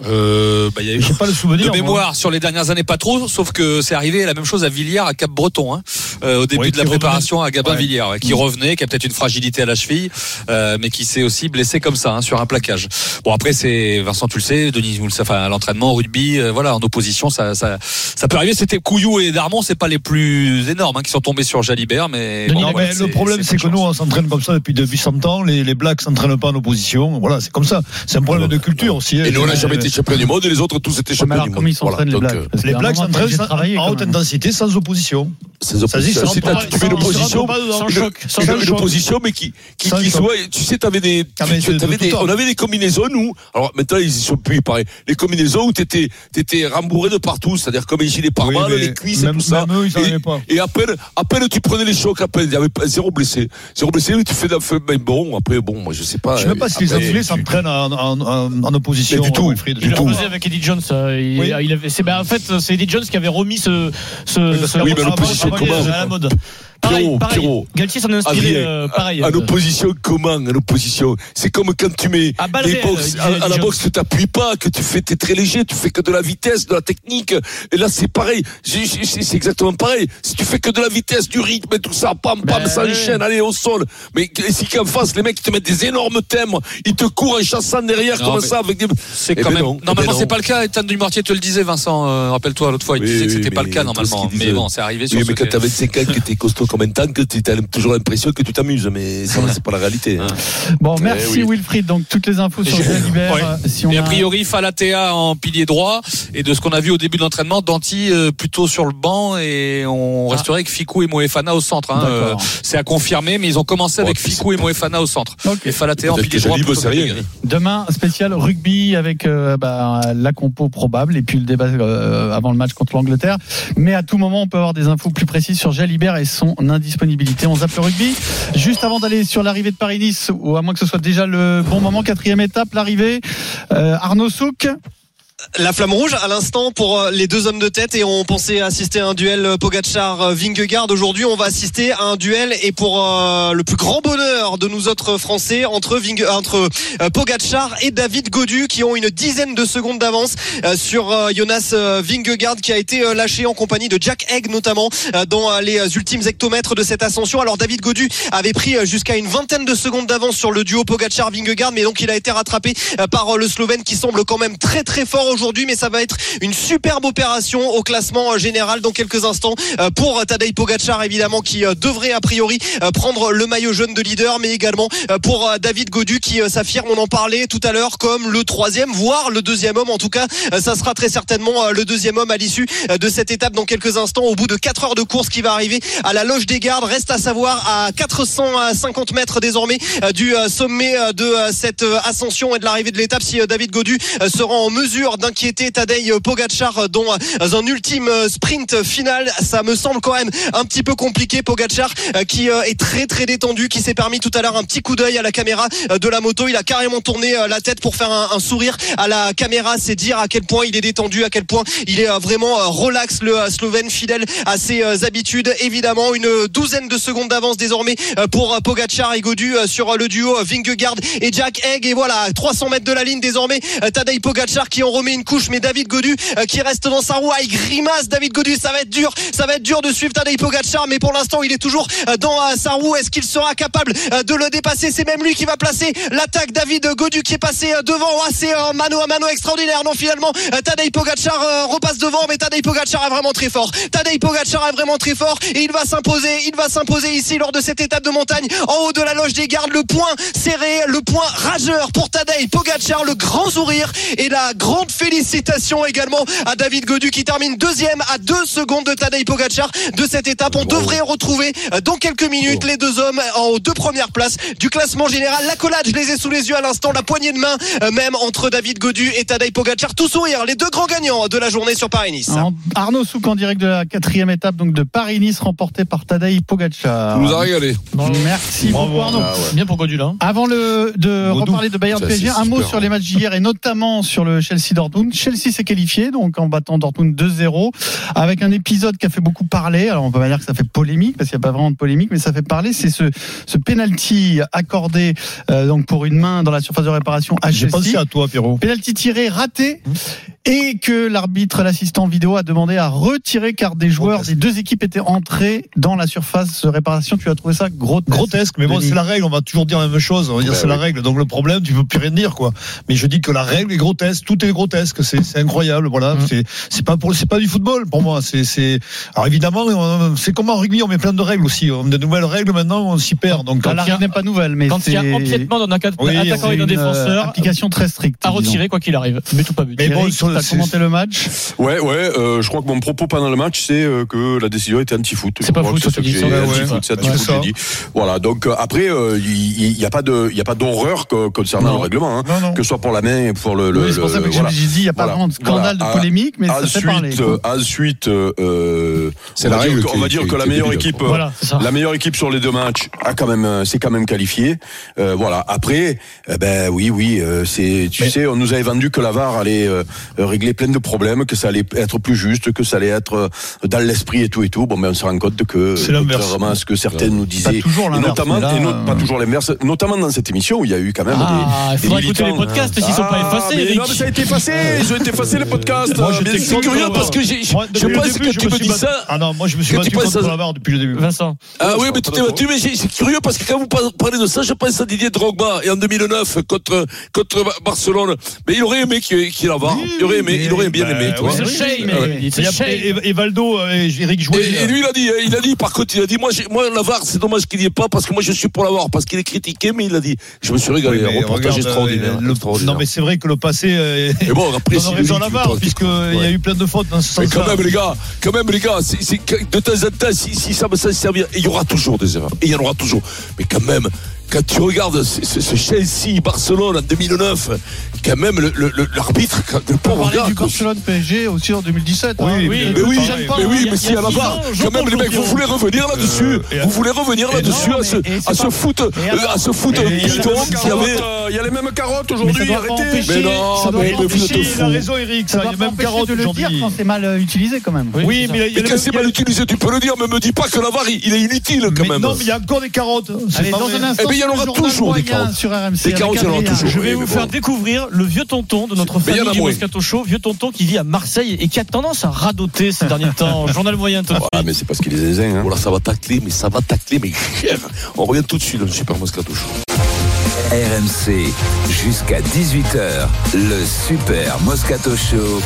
[0.08, 1.66] Euh, bah, il y a eu Je sais pas le souvenir.
[1.66, 1.76] de moi.
[1.78, 4.70] mémoire sur les dernières années pas trop, sauf que c'est arrivé la même chose à
[4.70, 5.82] Villiers, à Cap Breton, hein,
[6.24, 7.78] euh, au début Ouais, de la préparation à Gabin Ouais.
[7.78, 10.10] Villiers, ouais, qui revenait, qui a peut-être une fragilité à la cheville,
[10.50, 12.88] euh, mais qui s'est aussi blessé comme ça hein, sur un plaquage.
[13.24, 15.96] Bon après c'est Vincent, tu le sais, Denis, vous le savez, enfin, à l'entraînement, au
[15.96, 18.54] rugby, euh, voilà, en opposition, ça, ça, ça peut arriver.
[18.54, 22.08] C'était Couillou et Darmon, c'est pas les plus énormes hein, qui sont tombés sur Jalibert,
[22.10, 24.54] mais Denis, bon, Non, voilà, mais le problème, c'est que nous, on s'entraîne comme ça
[24.54, 25.44] depuis, depuis 100 ans.
[25.44, 27.20] Les, les Blacks s'entraînent pas en opposition.
[27.20, 27.82] Voilà, c'est comme ça.
[28.08, 29.20] C'est un problème de culture aussi.
[29.20, 29.26] hein.
[29.26, 31.18] Et nous, on n'a jamais été champion du monde, et les autres, tous étaient Mais
[31.18, 31.72] champions alors, du comment monde.
[31.72, 35.32] ils s'entraînent, les Voilà, Blacks euh, Les Blacks s'entraînent en haute intensité sans opposition.
[35.62, 36.22] Sans opposition.
[36.22, 37.48] ça C'est tu fais une opposition,
[39.18, 41.60] une- mais qui, qui, qui soit, tu sais, t'avais des, Ah, mais
[42.22, 43.34] on avait des combinaisons, nous.
[43.54, 44.86] Alors, maintenant, ils y sont plus, il paraît.
[45.08, 48.94] Les combinaisons où t'étais, t'étais rembourré de partout, c'est-à-dire comme les gilets pare-balles, mais les
[48.94, 49.66] cuisses et tout ça.
[49.66, 50.00] même eux, ils s'en
[50.48, 52.88] et, à peine, à peine tu prenais les chocs, à peine, il y avait pas-
[52.88, 53.50] zéro blessé.
[53.76, 56.38] Zéro blessé, tu fais, la- fais- ben bon, après, bon, moi, je sais pas.
[56.38, 59.18] Je sais même pas si les tu- s'entraînent en, opposition.
[59.22, 59.54] Mais du tout.
[59.80, 60.08] Du tout.
[60.08, 60.82] faisait avec Eddie Jones.
[60.92, 61.52] euh, Il, Oui.
[61.62, 63.92] il avait, c'est, ben, en fait, c'est Eddie Jones qui avait remis ce,
[64.26, 66.30] ce, Oui, ce oui, comment à la mode.
[66.82, 67.40] Pareil, Pierrot, pareil.
[67.40, 67.68] Pierrot.
[67.76, 69.24] Galtier s'en est inspiré, Adrien, euh, pareil.
[69.24, 72.88] En euh, opposition, comment En opposition C'est comme quand tu mets À balle des réelle,
[72.88, 75.66] box, disait à, à la boxe, tu t'appuies pas, que tu fais, t'es très léger,
[75.66, 77.34] tu fais que de la vitesse, de la technique.
[77.72, 78.44] Et là, c'est pareil.
[78.64, 80.08] C'est exactement pareil.
[80.22, 82.70] Si tu fais que de la vitesse, du rythme et tout ça, pam, pam, Ben,
[82.70, 82.92] ça ouais.
[82.92, 83.86] enchaîne, allez, au sol.
[84.16, 86.54] Mais si qu'en face, les mecs, ils te mettent des énormes thèmes,
[86.86, 88.88] ils te courent en chassant derrière, Non, comme ça, avec des.
[89.14, 89.64] C'est Eh quand ben même.
[89.66, 90.64] non, eh ben Normalement, c'est pas le cas.
[90.64, 92.08] Ethan Dumortier te le disait, Vincent.
[92.08, 94.28] euh, Rappelle-toi l'autre fois, il Oui, disait que c'était pas le cas normalement.
[94.28, 95.50] qu'il Mais bon, c'est arrivé sur mais quand fait.
[95.50, 98.88] t'as 25 ans, que t'es costaud comme un tank, t'as toujours l'impression que tu t'amuses.
[98.92, 100.20] Mais ça, c'est pas la réalité.
[100.20, 100.28] hein.
[100.80, 101.56] Bon, Eh merci oui.
[101.58, 101.86] Wilfried.
[101.86, 103.34] Donc, toutes les infos sur Et- Jalibert.
[103.34, 103.42] Ouais.
[103.44, 106.02] euh, Si on Et a priori, Falatea en pilier droit.
[106.34, 108.94] Et de ce qu'on a vu au début de l'entraînement, Danti euh, plutôt sur le
[108.94, 109.38] banc.
[109.38, 110.34] Et on Ah.
[110.36, 111.92] resterait avec Ficou et Moefana au centre.
[111.92, 112.04] hein.
[112.06, 115.36] Euh, c'est à confirmer, mais ils ont commencé avec Ouais, Ficou et Moefana au centre.
[115.66, 116.58] Et Falatea en pilier droit.
[116.58, 117.14] Gallagher.
[117.44, 122.52] Demain, spécial rugby avec euh, bah, la compo probable et puis le débat euh, avant
[122.52, 123.38] le match contre l'Angleterre.
[123.78, 126.56] Mais à tout moment, on peut avoir des infos plus précises sur Jalibert et son
[126.68, 127.48] indisponibilité.
[127.48, 128.16] On zappe le rugby.
[128.56, 131.64] Juste avant d'aller sur l'arrivée de Paris-Nice, ou à moins que ce soit déjà le
[131.66, 133.22] bon moment, quatrième étape, l'arrivée.
[133.72, 134.68] Euh, Arnaud Souk,
[135.58, 138.60] La flamme rouge à l'instant pour euh, les deux hommes de tête et on pensait
[138.60, 140.88] assister à un duel euh, Pogacar-Vingegaard.
[140.92, 144.68] Aujourd'hui, on va assister à un duel et pour euh, le plus grand bonheur de
[144.68, 145.98] nous autres Français entre,
[147.14, 150.36] Pogacar et David Godu qui ont une dizaine de secondes d'avance
[150.76, 154.90] sur Jonas Vingegaard qui a été lâché en compagnie de Jack Egg notamment
[155.28, 157.42] dans les ultimes hectomètres de cette ascension.
[157.42, 161.72] Alors David Godu avait pris jusqu'à une vingtaine de secondes d'avance sur le duo Pogacar-Vingegaard
[161.72, 162.74] mais donc il a été rattrapé
[163.12, 166.18] par le Slovène qui semble quand même très très fort aujourd'hui mais ça va être
[166.42, 171.42] une superbe opération au classement euh, général dans quelques instants euh, pour Tadej Pogacar évidemment
[171.42, 175.20] qui euh, devrait a priori euh, prendre le maillot jaune de leader mais également euh,
[175.20, 178.44] pour euh, David Godu qui euh, s'affirme on en parlait tout à l'heure comme le
[178.44, 179.90] troisième voire le deuxième homme.
[179.90, 182.98] En tout cas euh, ça sera très certainement euh, le deuxième homme à l'issue euh,
[182.98, 185.54] de cette étape dans quelques instants au bout de 4 heures de course qui va
[185.54, 186.84] arriver à la loge des gardes.
[186.84, 191.84] Reste à savoir à 450 mètres désormais euh, du euh, sommet euh, de euh, cette
[191.84, 195.18] euh, ascension et de l'arrivée de l'étape si euh, David Godu euh, sera en mesure
[195.20, 199.32] d'inquiéter Tadej Pogacar euh, dans euh, un ultime euh, sprint final.
[199.42, 201.94] Ça me semble quand même un petit peu compliqué Pogacar
[202.28, 205.18] qui est très très détendu qui s'est permis tout à l'heure un petit coup d'œil
[205.18, 206.48] à la caméra de la moto.
[206.48, 209.76] Il a carrément tourné la tête pour faire un, sourire à la caméra.
[209.78, 213.22] C'est dire à quel point il est détendu à quel point il est vraiment relax
[213.22, 215.54] le Slovène fidèle à ses habitudes.
[215.60, 217.96] Évidemment une douzaine de secondes d'avance désormais
[218.32, 222.86] pour Pogacar et Godu sur le duo Vingegaard et Jack Egg et voilà 300 mètres
[222.86, 223.60] de la ligne désormais
[223.94, 227.16] Tadej Pogacar qui en remet une couche, mais David Godu euh, qui reste dans sa
[227.16, 229.92] roue, ah, il grimace David Godu, ça va être dur, ça va être dur de
[229.92, 232.96] suivre Tadej Pogacar, mais pour l'instant il est toujours euh, dans euh, sa roue.
[232.96, 234.92] Est-ce qu'il sera capable de le dépasser?
[234.92, 236.52] C'est même lui qui va placer l'attaque.
[236.52, 238.08] David Godu qui est passé devant.
[238.26, 239.82] Ah, c'est un mano à mano extraordinaire.
[239.84, 240.32] Non, finalement,
[240.64, 243.72] Tadej Pogacar repasse devant, mais Tadej Pogacar est vraiment très fort.
[243.92, 246.48] Tadej Pogacar est vraiment très fort et il va s'imposer.
[246.48, 249.34] Il va s'imposer ici lors de cette étape de montagne en haut de la loge
[249.34, 249.72] des gardes.
[249.72, 254.92] Le point serré, le point rageur pour Tadej Pogacar, le grand sourire et la grande
[255.00, 260.04] félicitation également à David Godu qui termine deuxième à deux secondes de Tadej Pogacar de
[260.04, 260.58] cette étape.
[260.58, 264.70] On devrait retrouver euh, dans quelques minutes les deux hommes en deux premières places du
[264.70, 265.46] classement général.
[265.48, 268.14] L'accolade, je les ai sous les yeux à l'instant, la poignée de main euh, même
[268.16, 269.96] entre David Godu et Tadej Pogacar.
[269.96, 272.32] Tout sourire, les deux grands gagnants de la journée sur Paris-Nice.
[272.76, 277.16] Arnaud Souk en direct de la quatrième étape donc de Paris-Nice remportée par Tadej Pogacar.
[277.16, 277.74] Tu nous as régalé.
[278.26, 279.22] Merci beaucoup Arnaud.
[279.24, 279.54] Ah ouais.
[279.54, 280.14] Bien pour Godu là.
[280.20, 281.52] Avant le, de Godou.
[281.54, 282.82] reparler de Bayern PSG, un mot sur hein.
[282.82, 284.89] les matchs d'hier et notamment sur le Chelsea Dortmund.
[285.12, 287.72] Chelsea s'est qualifié donc en battant Dortmund 2-0
[288.16, 289.90] avec un épisode qui a fait beaucoup parler.
[289.90, 291.72] Alors on peut pas dire que ça fait polémique parce qu'il n'y a pas vraiment
[291.72, 292.74] de polémique, mais ça fait parler.
[292.74, 293.10] C'est ce
[293.46, 295.14] ce penalty accordé
[295.50, 298.02] euh, donc pour une main dans la surface de réparation à J'ai pensé Chelsea.
[298.02, 298.58] à toi, Pierrot.
[298.58, 299.82] Penalty tiré raté
[300.46, 304.84] et que l'arbitre, l'assistant vidéo a demandé à retirer car des joueurs des deux équipes
[304.84, 307.18] étaient entrés dans la surface de réparation.
[307.18, 308.10] Tu as trouvé ça grotesque.
[308.10, 309.26] Grotesque, mais bon, c'est la règle.
[309.26, 310.30] On va toujours dire la même chose.
[310.30, 311.02] On va dire Ben c'est la règle.
[311.02, 312.54] Donc le problème, tu peux plus rien dire, quoi.
[312.88, 314.26] Mais je dis que la règle est grotesque.
[314.26, 314.79] Tout est grotesque.
[314.86, 315.88] C'est c'est incroyable.
[315.90, 316.16] Voilà.
[316.16, 316.28] Mm.
[316.28, 318.22] C'est c'est pas pour c'est pas du football pour moi.
[318.22, 318.80] C'est c'est
[319.16, 319.66] alors évidemment
[320.16, 320.82] c'est comme en rugby.
[320.84, 321.72] On met plein de règles aussi.
[321.72, 322.82] On a de nouvelles règles maintenant.
[322.88, 323.46] On s'y perd.
[323.46, 326.16] Donc la règle n'est pas nouvelle, mais Quand il y a empiètement d'un attaquant Oui,
[326.16, 328.24] et c'est d'un une, euh, défenseur, application très stricte.
[328.26, 328.38] à disons.
[328.38, 329.22] retirer quoi qu'il arrive.
[329.34, 329.76] But ou pas but.
[329.78, 331.28] Mais bon, c'est- commenté le match.
[331.58, 331.94] Ouais, ouais.
[332.18, 334.96] euh, je crois que mon propos pendant le match, c'est euh, que la décision était
[334.96, 335.36] anti-foot.
[335.42, 337.54] C'est pas foot, anti-foot, c'est anti-foot, c'est dit.
[337.94, 338.20] Voilà.
[338.20, 341.80] Donc après, il n'y a pas de, il y a pas d'horreur co- concernant le
[341.80, 342.24] règlement, hein.
[342.56, 343.70] Que ce soit pour la main et pour le.
[343.72, 344.50] voilà.
[344.78, 345.14] Il n'y a pas Voilà.
[345.14, 345.94] vraiment de scandale, Voilà.
[345.94, 347.16] de polémique, mais ça fait Ensuite, parler.
[347.16, 347.26] quoi.
[347.26, 350.28] euh, ensuite, euh, C'est on la va dire règle que- qui- On va dire qui-
[350.28, 353.28] que la meilleure équipe, euh, Voilà, la meilleure équipe sur les deux matchs a quand
[353.28, 354.58] même, euh, c'est quand même qualifié.
[355.00, 355.44] Euh, voilà.
[355.48, 359.02] Après, eh ben oui, oui, euh, c'est, tu Mais- sais, on nous avait vendu que
[359.02, 359.84] la VAR allait euh,
[360.18, 363.30] régler plein de problèmes, que ça allait être plus juste, que ça allait être euh,
[363.68, 364.68] dans l'esprit et tout et tout.
[364.68, 366.22] Bon, ben on se rend compte que C'est l'inverse.
[366.22, 368.70] contrairement à ce que certains nous disaient, toujours et l'inverse, notamment, mais là, et no-
[368.70, 371.18] euh, pas toujours l'inverse, notamment dans cette émission où il y a eu quand même
[371.20, 373.56] Ah, des, il faudra des écouter les podcasts s'ils sont pas Ah, effacés.
[373.70, 374.49] mais non, mais ça a été effacé,
[374.82, 375.98] ils ont été effacés les podcasts.
[375.98, 378.20] Moi, j'étais C'est contre curieux parce que j'ai- je Moi, depuis je le pense début,
[378.28, 379.06] que je tu me me suis dis battu- ça.
[379.08, 380.74] Ah non, moi je me suis Que tu battu penses contre à- la VAR depuis
[380.74, 380.94] le début.
[380.96, 381.36] Vincent.
[381.60, 383.60] Ah oui, je mais suis tu t'es battu, mais j'ai- c'est curieux parce que quand
[383.60, 387.44] vous par- parlez de ça, je pense à Didier Drogba et en 2009 contre contre
[387.44, 388.16] Ba- Barcelone.
[388.48, 389.78] Mais il aurait aimé qu'il qu'il la VAR.
[389.98, 391.14] Il aurait aimé, il aurait bien Bah, aimé.
[391.16, 391.46] tu ouais, vois.
[391.46, 391.90] C'est oui, shame,
[392.22, 392.68] Et shame.
[392.70, 394.42] Et et Valdo euh, et Eric Jouet.
[394.44, 396.18] Et, et lui, il a dit, hein, il a dit, par contre, il a dit,
[396.18, 398.32] moi, j'ai- moi, la VAR, c'est dommage qu'il n'y ait pas, parce que moi, je
[398.32, 400.72] suis pour la VAR, parce qu'il est critiqué, mais il a dit, je me suis
[400.72, 402.16] régalé, Oui, un reportage regarde, extraordinaire.
[402.18, 402.74] euh, le- extraordinaire.
[402.74, 403.68] Non, mais c'est vrai que le passé.
[403.72, 405.56] euh, Et bon, après, on si a le raison à lit, la tu VAR, prends-
[405.58, 407.44] puisqu'il y a eu plein de fautes dans ce Mais sens-là.
[407.46, 410.76] quand même, les gars, quand même, les gars, de temps en temps, si, ça me
[410.76, 413.02] s'en servir, il y aura toujours des erreurs, et il y en aura toujours.
[413.38, 413.88] Mais quand même,
[414.32, 417.50] quand tu regardes ce, Chelsea, Barcelone en 2009,
[418.06, 422.18] quand même, le, le- le- l'arbitre, le pauvre gars, du Barcelone PSG aussi en 2017.
[422.20, 422.36] Oui, hein.
[422.38, 424.12] oui, mais oui, mais oui, gêne pas, mais oui, mais si à la ans,
[424.62, 425.32] quand même les mecs, vous Champion.
[425.32, 428.90] voulez revenir là-dessus, Euh, vous voulez revenir là-dessus, à ce, mais- à ce foot, euh,
[429.34, 430.96] à ce foot carottes, avait.
[431.30, 432.74] Il y a les mêmes carottes Mais ça aujourd'hui, arrêtez.
[432.74, 435.30] empêcher- Mais non, ça doit mais- Il a raison, Eric.
[435.30, 436.60] Ça Ça, il y doit a même empêcher carotte de le dire aujourd'hui.
[436.62, 437.92] quand c'est mal utilisé quand même.
[437.94, 440.60] Oui, mais quand c'est mal utilisé, tu peux le dire, mais me dis pas que
[440.60, 442.02] la VAR, il est inutile quand Mais même.
[442.02, 443.12] non, mais il y a encore des carottes.
[443.30, 445.34] C'est Allez, pas dans un instant, Eh ben, il y en aura toujours des carottes.
[445.34, 445.84] sur RMC.
[445.84, 446.70] Des carottes, il y en aura toujours.
[446.70, 449.42] Je vais vous faire découvrir le vieux tonton de notre famille du.
[449.42, 452.86] Moscato Show, vieux tonton qui vit à Marseille et qui a tendance à radoter ces
[452.86, 453.48] derniers temps.
[453.54, 454.14] Journal moyen tout.
[454.34, 455.42] Ah, mais c'est parce qu'il est zézin, hein.
[455.42, 457.12] Voilà, ça va tacler, mais ça va tacler, mais
[457.42, 457.58] cher.
[457.98, 459.46] On revient tout de suite dans le Super Moscato Show.
[460.52, 461.32] RMC,
[461.70, 465.40] jusqu'à 18h, le Super Moscato Show.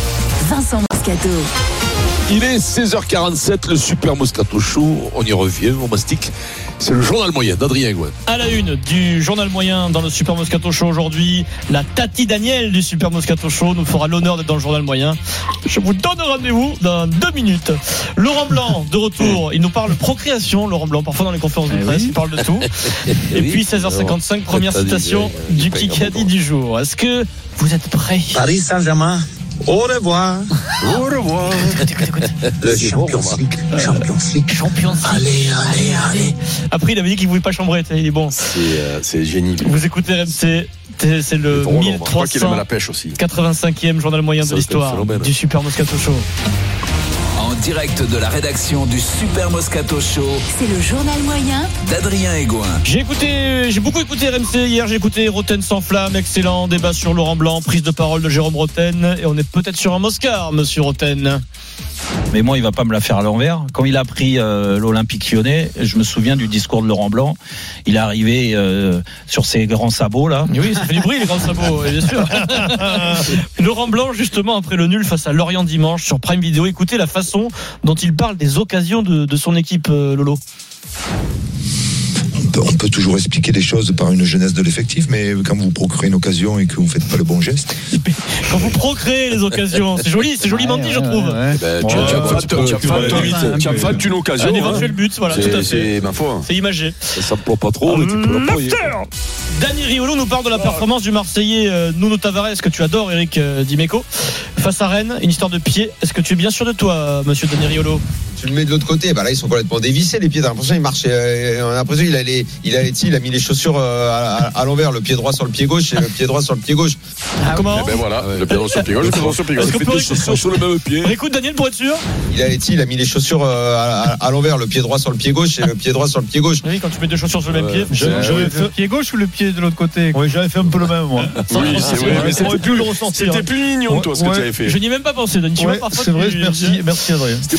[0.47, 1.29] Vincent Moscato.
[2.31, 5.11] Il est 16h47, le Super Moscato Show.
[5.13, 6.31] On y revient, on mastique.
[6.79, 8.09] C'est le journal moyen d'Adrien Gouin.
[8.25, 12.71] À la une du journal moyen dans le Super Moscato Show aujourd'hui, la Tati Daniel
[12.71, 15.13] du Super Moscato Show nous fera l'honneur d'être dans le journal moyen.
[15.65, 17.71] Je vous donne rendez-vous dans deux minutes.
[18.15, 20.67] Laurent Blanc de retour, il nous parle procréation.
[20.67, 22.07] Laurent Blanc, parfois dans les conférences de Eh presse, oui.
[22.07, 22.59] il parle de tout.
[23.35, 26.79] Et puis 16h55, première Tati, citation oui, du Kikadi du jour.
[26.79, 27.25] Est-ce que
[27.57, 28.21] vous êtes prêts?
[28.33, 29.19] Paris Saint-Germain.
[29.67, 30.39] Au revoir.
[30.85, 31.49] Au revoir.
[32.61, 33.57] Le Champions League.
[33.79, 34.51] Champions League.
[34.51, 34.93] Champion.
[35.13, 36.35] Allez, allez, allez.
[36.71, 37.83] Après, il avait dit qu'il voulait pas chambrer.
[37.91, 38.29] Il est bon.
[38.31, 39.55] C'est, euh, lui.
[39.65, 43.13] Vous écoutez RMC, c'est le C'est drôle, Je crois qu'il aime 1385e la pêche aussi.
[44.01, 46.13] journal moyen de l'histoire du Super Moscato Show.
[47.63, 50.27] Direct de la rédaction du Super Moscato Show
[50.59, 52.67] C'est le journal moyen d'Adrien Egoin.
[52.83, 54.85] J'ai écouté, j'ai beaucoup écouté RMC hier.
[54.85, 58.57] J'ai écouté Roten sans flamme, excellent débat sur Laurent Blanc, prise de parole de Jérôme
[58.57, 61.41] Roten, et on est peut-être sur un Moscar, Monsieur Roten.
[62.33, 63.65] Mais moi, il va pas me la faire à l'envers.
[63.73, 67.35] Quand il a pris euh, l'Olympique lyonnais, je me souviens du discours de Laurent Blanc.
[67.85, 70.45] Il est arrivé euh, sur ses grands sabots là.
[70.49, 72.25] Oui, ça fait du bruit les grands sabots, bien sûr.
[73.59, 77.07] Laurent Blanc, justement, après le nul face à Lorient dimanche sur Prime Video, écoutez la
[77.07, 77.49] façon
[77.83, 80.37] dont il parle des occasions de, de son équipe, euh, Lolo.
[82.57, 86.07] On peut- toujours expliquer les choses par une jeunesse de l'effectif, mais quand vous procurez
[86.07, 87.75] une occasion et que vous ne faites pas le bon geste.
[88.51, 91.25] Quand vous procréez les occasions, c'est joli, c'est joliment dit, je trouve.
[91.57, 94.13] Tu as fait- tu peux- tu as tu fait peux- limite, tu as fait une
[94.13, 94.49] occasion.
[94.49, 94.55] Un hein.
[94.57, 95.95] éventuel but, voilà, C'est- tout à fait.
[95.95, 96.41] C'est ma foi.
[96.45, 96.93] C'est imagé.
[96.99, 98.45] Ça s'emploie pas trop, mais tu peux.
[99.61, 103.11] Dani Riolo nous parle de la performance du Marseillais euh, Nuno Tavares que tu adores,
[103.11, 104.03] Eric euh, Dimeco.
[104.57, 105.89] Face à Rennes, une histoire de pied.
[106.01, 107.99] Est-ce que tu es bien sûr de toi, euh, monsieur Dani Riolo?
[108.43, 110.41] Tu le mets de l'autre côté, bah là ils sont complètement dévissés les pieds.
[110.41, 113.19] T'as l'impression il marche, euh, on a l'impression il a les, il a, il a
[113.21, 115.93] mis les chaussures euh, à, à- à l'envers, le pied droit sur le pied gauche
[115.93, 116.91] et le pied droit sur le pied gauche.
[117.55, 119.43] Comment Eh ben voilà, le pied droit sur le pied gauche, le pied droit sur
[119.43, 119.65] le pied gauche.
[119.69, 121.03] Est-ce qu'on peut Chaussures sur le même pied.
[121.05, 121.93] On écoute Daniel pour être sûr
[122.35, 123.77] Il a, il a mis les chaussures euh,
[124.19, 126.25] à, l'envers, le pied droit sur le pied gauche et le pied droit sur le
[126.25, 126.57] pied gauche.
[126.65, 127.85] Oui, quand tu mets deux chaussures sur le même pied.
[127.91, 130.65] J'avais fait le pied gauche ou le pied de l'autre côté Oui, j'avais fait un
[130.65, 131.23] peu le même, moi.
[131.55, 133.31] Oui, c'est vrai, mais J'aurais c'était pu le ressentir.
[133.31, 134.67] C'était plus mignon, toi, ce que tu avais fait.
[134.67, 135.55] Je n'y ai même pas pensé, Dani.
[135.55, 137.37] Tu Ouais, vois, parfois, c'est vrai, merci, merci Adrien.
[137.47, 137.57] C'est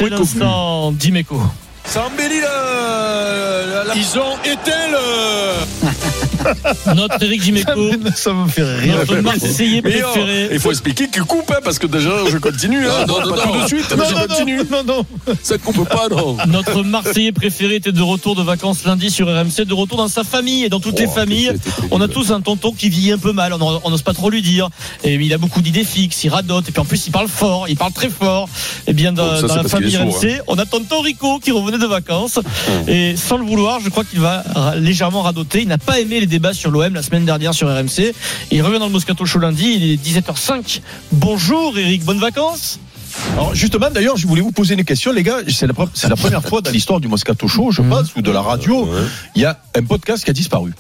[0.75, 1.41] l'instant Dimeco.
[1.87, 3.85] Ça embellit la...
[3.85, 5.87] la- Ils ont éteint le...
[6.95, 8.97] Notre Eric Dimeco, Ça me fait rire.
[8.99, 10.49] notre Marseillais oh, préféré.
[10.53, 12.87] il faut expliquer qu'il coupe, hein, parce que déjà, je continue.
[12.87, 14.57] Hein, Non, non, pas non, tout de suite, Non, mais je continue.
[14.70, 15.35] non, non, non.
[15.43, 16.37] Ça coupe pas, non.
[16.47, 20.24] Notre Marseillais préféré était de retour de vacances lundi sur RMC, de retour dans sa
[20.24, 21.53] famille et dans toutes les Oh, familles.
[21.91, 24.43] On a tous un tonton qui vit un peu mal, on n'ose pas trop lui
[24.43, 24.68] dire.
[25.05, 27.68] Et il a beaucoup d'idées fixes, il radote, et puis en plus il parle fort,
[27.68, 28.49] il parle très fort.
[28.87, 31.39] Et bien dans, Oh, ça, dans c'est la famille sourd, RMC, on a tonton Rico
[31.39, 32.39] qui revenait de vacances.
[32.39, 32.89] Hum.
[32.89, 34.43] Et sans le vouloir, je crois qu'il va
[34.76, 35.62] légèrement radoter.
[35.62, 38.14] Il n'a pas aimé les débats sur l'OM la semaine dernière sur RMC.
[38.51, 40.81] Il revient dans le Moscato Show lundi, il est 17h05.
[41.12, 42.79] Bonjour Eric, bonnes vacances
[43.35, 45.39] Alors justement, d'ailleurs, je voulais vous poser une question, les gars.
[45.49, 48.22] C'est la, pre- c'est la première fois dans l'histoire du Moscato Show, je pense, ou
[48.22, 48.89] de la radio,
[49.37, 50.72] il y a un podcast qui a disparu.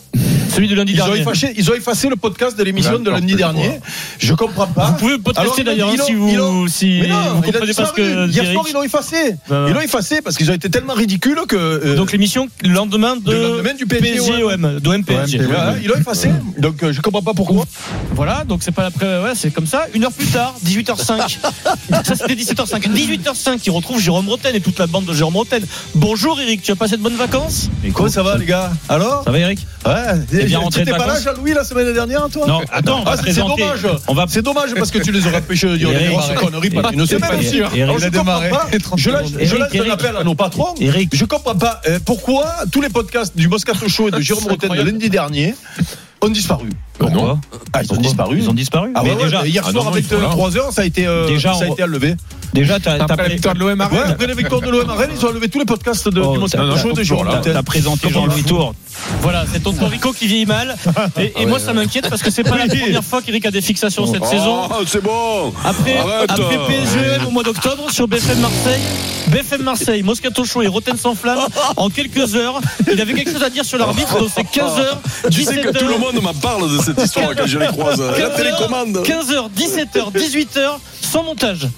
[0.54, 1.20] Celui de lundi Ils ont, dernier.
[1.20, 3.80] effacé, ils ont effacé le podcast de l'émission de lundi dernier.
[4.18, 4.86] Je comprends pas.
[4.86, 6.28] Vous pouvez podcaster d'ailleurs ils hein, si vous
[6.64, 9.34] ils si Mais non, vous comprenez pas ce que Hier soir, ils l'ont effacé.
[9.48, 11.56] Bah, Ils l'ont effacé parce qu'ils ont été tellement ridicules que.
[11.56, 15.38] euh, Donc l'émission le lendemain de Le lendemain du PSG, OM, d'OM PSG.
[15.38, 16.30] voilà, ils l'ont effacé.
[16.58, 17.64] Donc euh, je comprends pas pourquoi.
[18.12, 19.86] Voilà, donc c'est pas l'après, ouais, c'est comme ça.
[19.94, 21.38] Une heure plus tard, 18h05.
[22.04, 22.80] ça c'était 17h05.
[22.88, 25.62] 18h05, il retrouve Jérôme Roten et toute la bande de Jérôme Roten.
[25.94, 27.70] Bonjour Eric, tu as passé de bonnes vacances?
[27.82, 28.72] Mais comment ça va, les gars?
[28.88, 29.24] Alors?
[29.24, 29.66] Ça va, Eric?
[29.86, 29.92] Ouais,
[30.44, 32.60] T'es bien tu rentré de étais pas là, vacances Jean-Louis, la semaine dernière, toi Non,
[32.70, 33.86] attends, on va Ah, c'est dommage.
[34.08, 36.70] On va- C'est dommage parce que tu les aurais empêchés de dire des grosses conneries
[36.70, 37.70] parce qu'ils ne sont pas sûrs.
[37.74, 38.50] Je démarré.
[38.50, 38.66] pas.
[38.96, 40.74] Je lâche un appel à nos patrons.
[40.80, 41.10] Eric.
[41.14, 44.70] Je comprends pas euh, pourquoi tous les podcasts du Moscato Show et de Jérôme Rotten
[44.70, 45.54] de lundi dernier
[46.20, 46.70] ont disparu.
[46.98, 47.38] Pourquoi
[47.72, 48.38] Ah, ils ont disparu.
[48.38, 48.90] Ils ont disparu.
[48.94, 50.28] Ah ouais, déjà, hier ah soir non, avec ils sont là.
[50.28, 52.14] 3 heures, ça a été, euh, Déjà, ça a été enlevé.
[52.54, 54.00] Déjà, t'as Après la victoire de l'OM à Rennes.
[54.10, 56.32] Après la victoire de l'OM à Rennes, ils ont enlevé tous les podcasts de, Oh,
[56.34, 57.52] du Moscato Show et de Jérôme Rotten.
[57.52, 58.74] T'as présenté Jean-Louis Tour.
[59.20, 60.76] Voilà, c'est tonton Rico qui vieillit mal.
[61.18, 63.60] Et, et moi, ça m'inquiète parce que c'est pas la première fois qu'Eric a des
[63.60, 64.68] fixations cette saison.
[64.70, 65.52] Oh, c'est bon.
[65.64, 66.30] Après, Arrête.
[66.30, 68.80] après au mois d'octobre sur BFM Marseille,
[69.28, 71.40] BFM Marseille, Moscato Show et Roten sans flamme,
[71.76, 75.42] en quelques heures, il avait quelque chose à dire sur l'arbitre, donc c'est 15h, Tu
[75.44, 75.62] sais 17h.
[75.72, 78.00] que tout le monde m'en parle de cette histoire quand je les croise.
[78.18, 78.98] La télécommande.
[79.04, 80.58] 15h, 17h, 18h,
[81.00, 81.68] sans montage.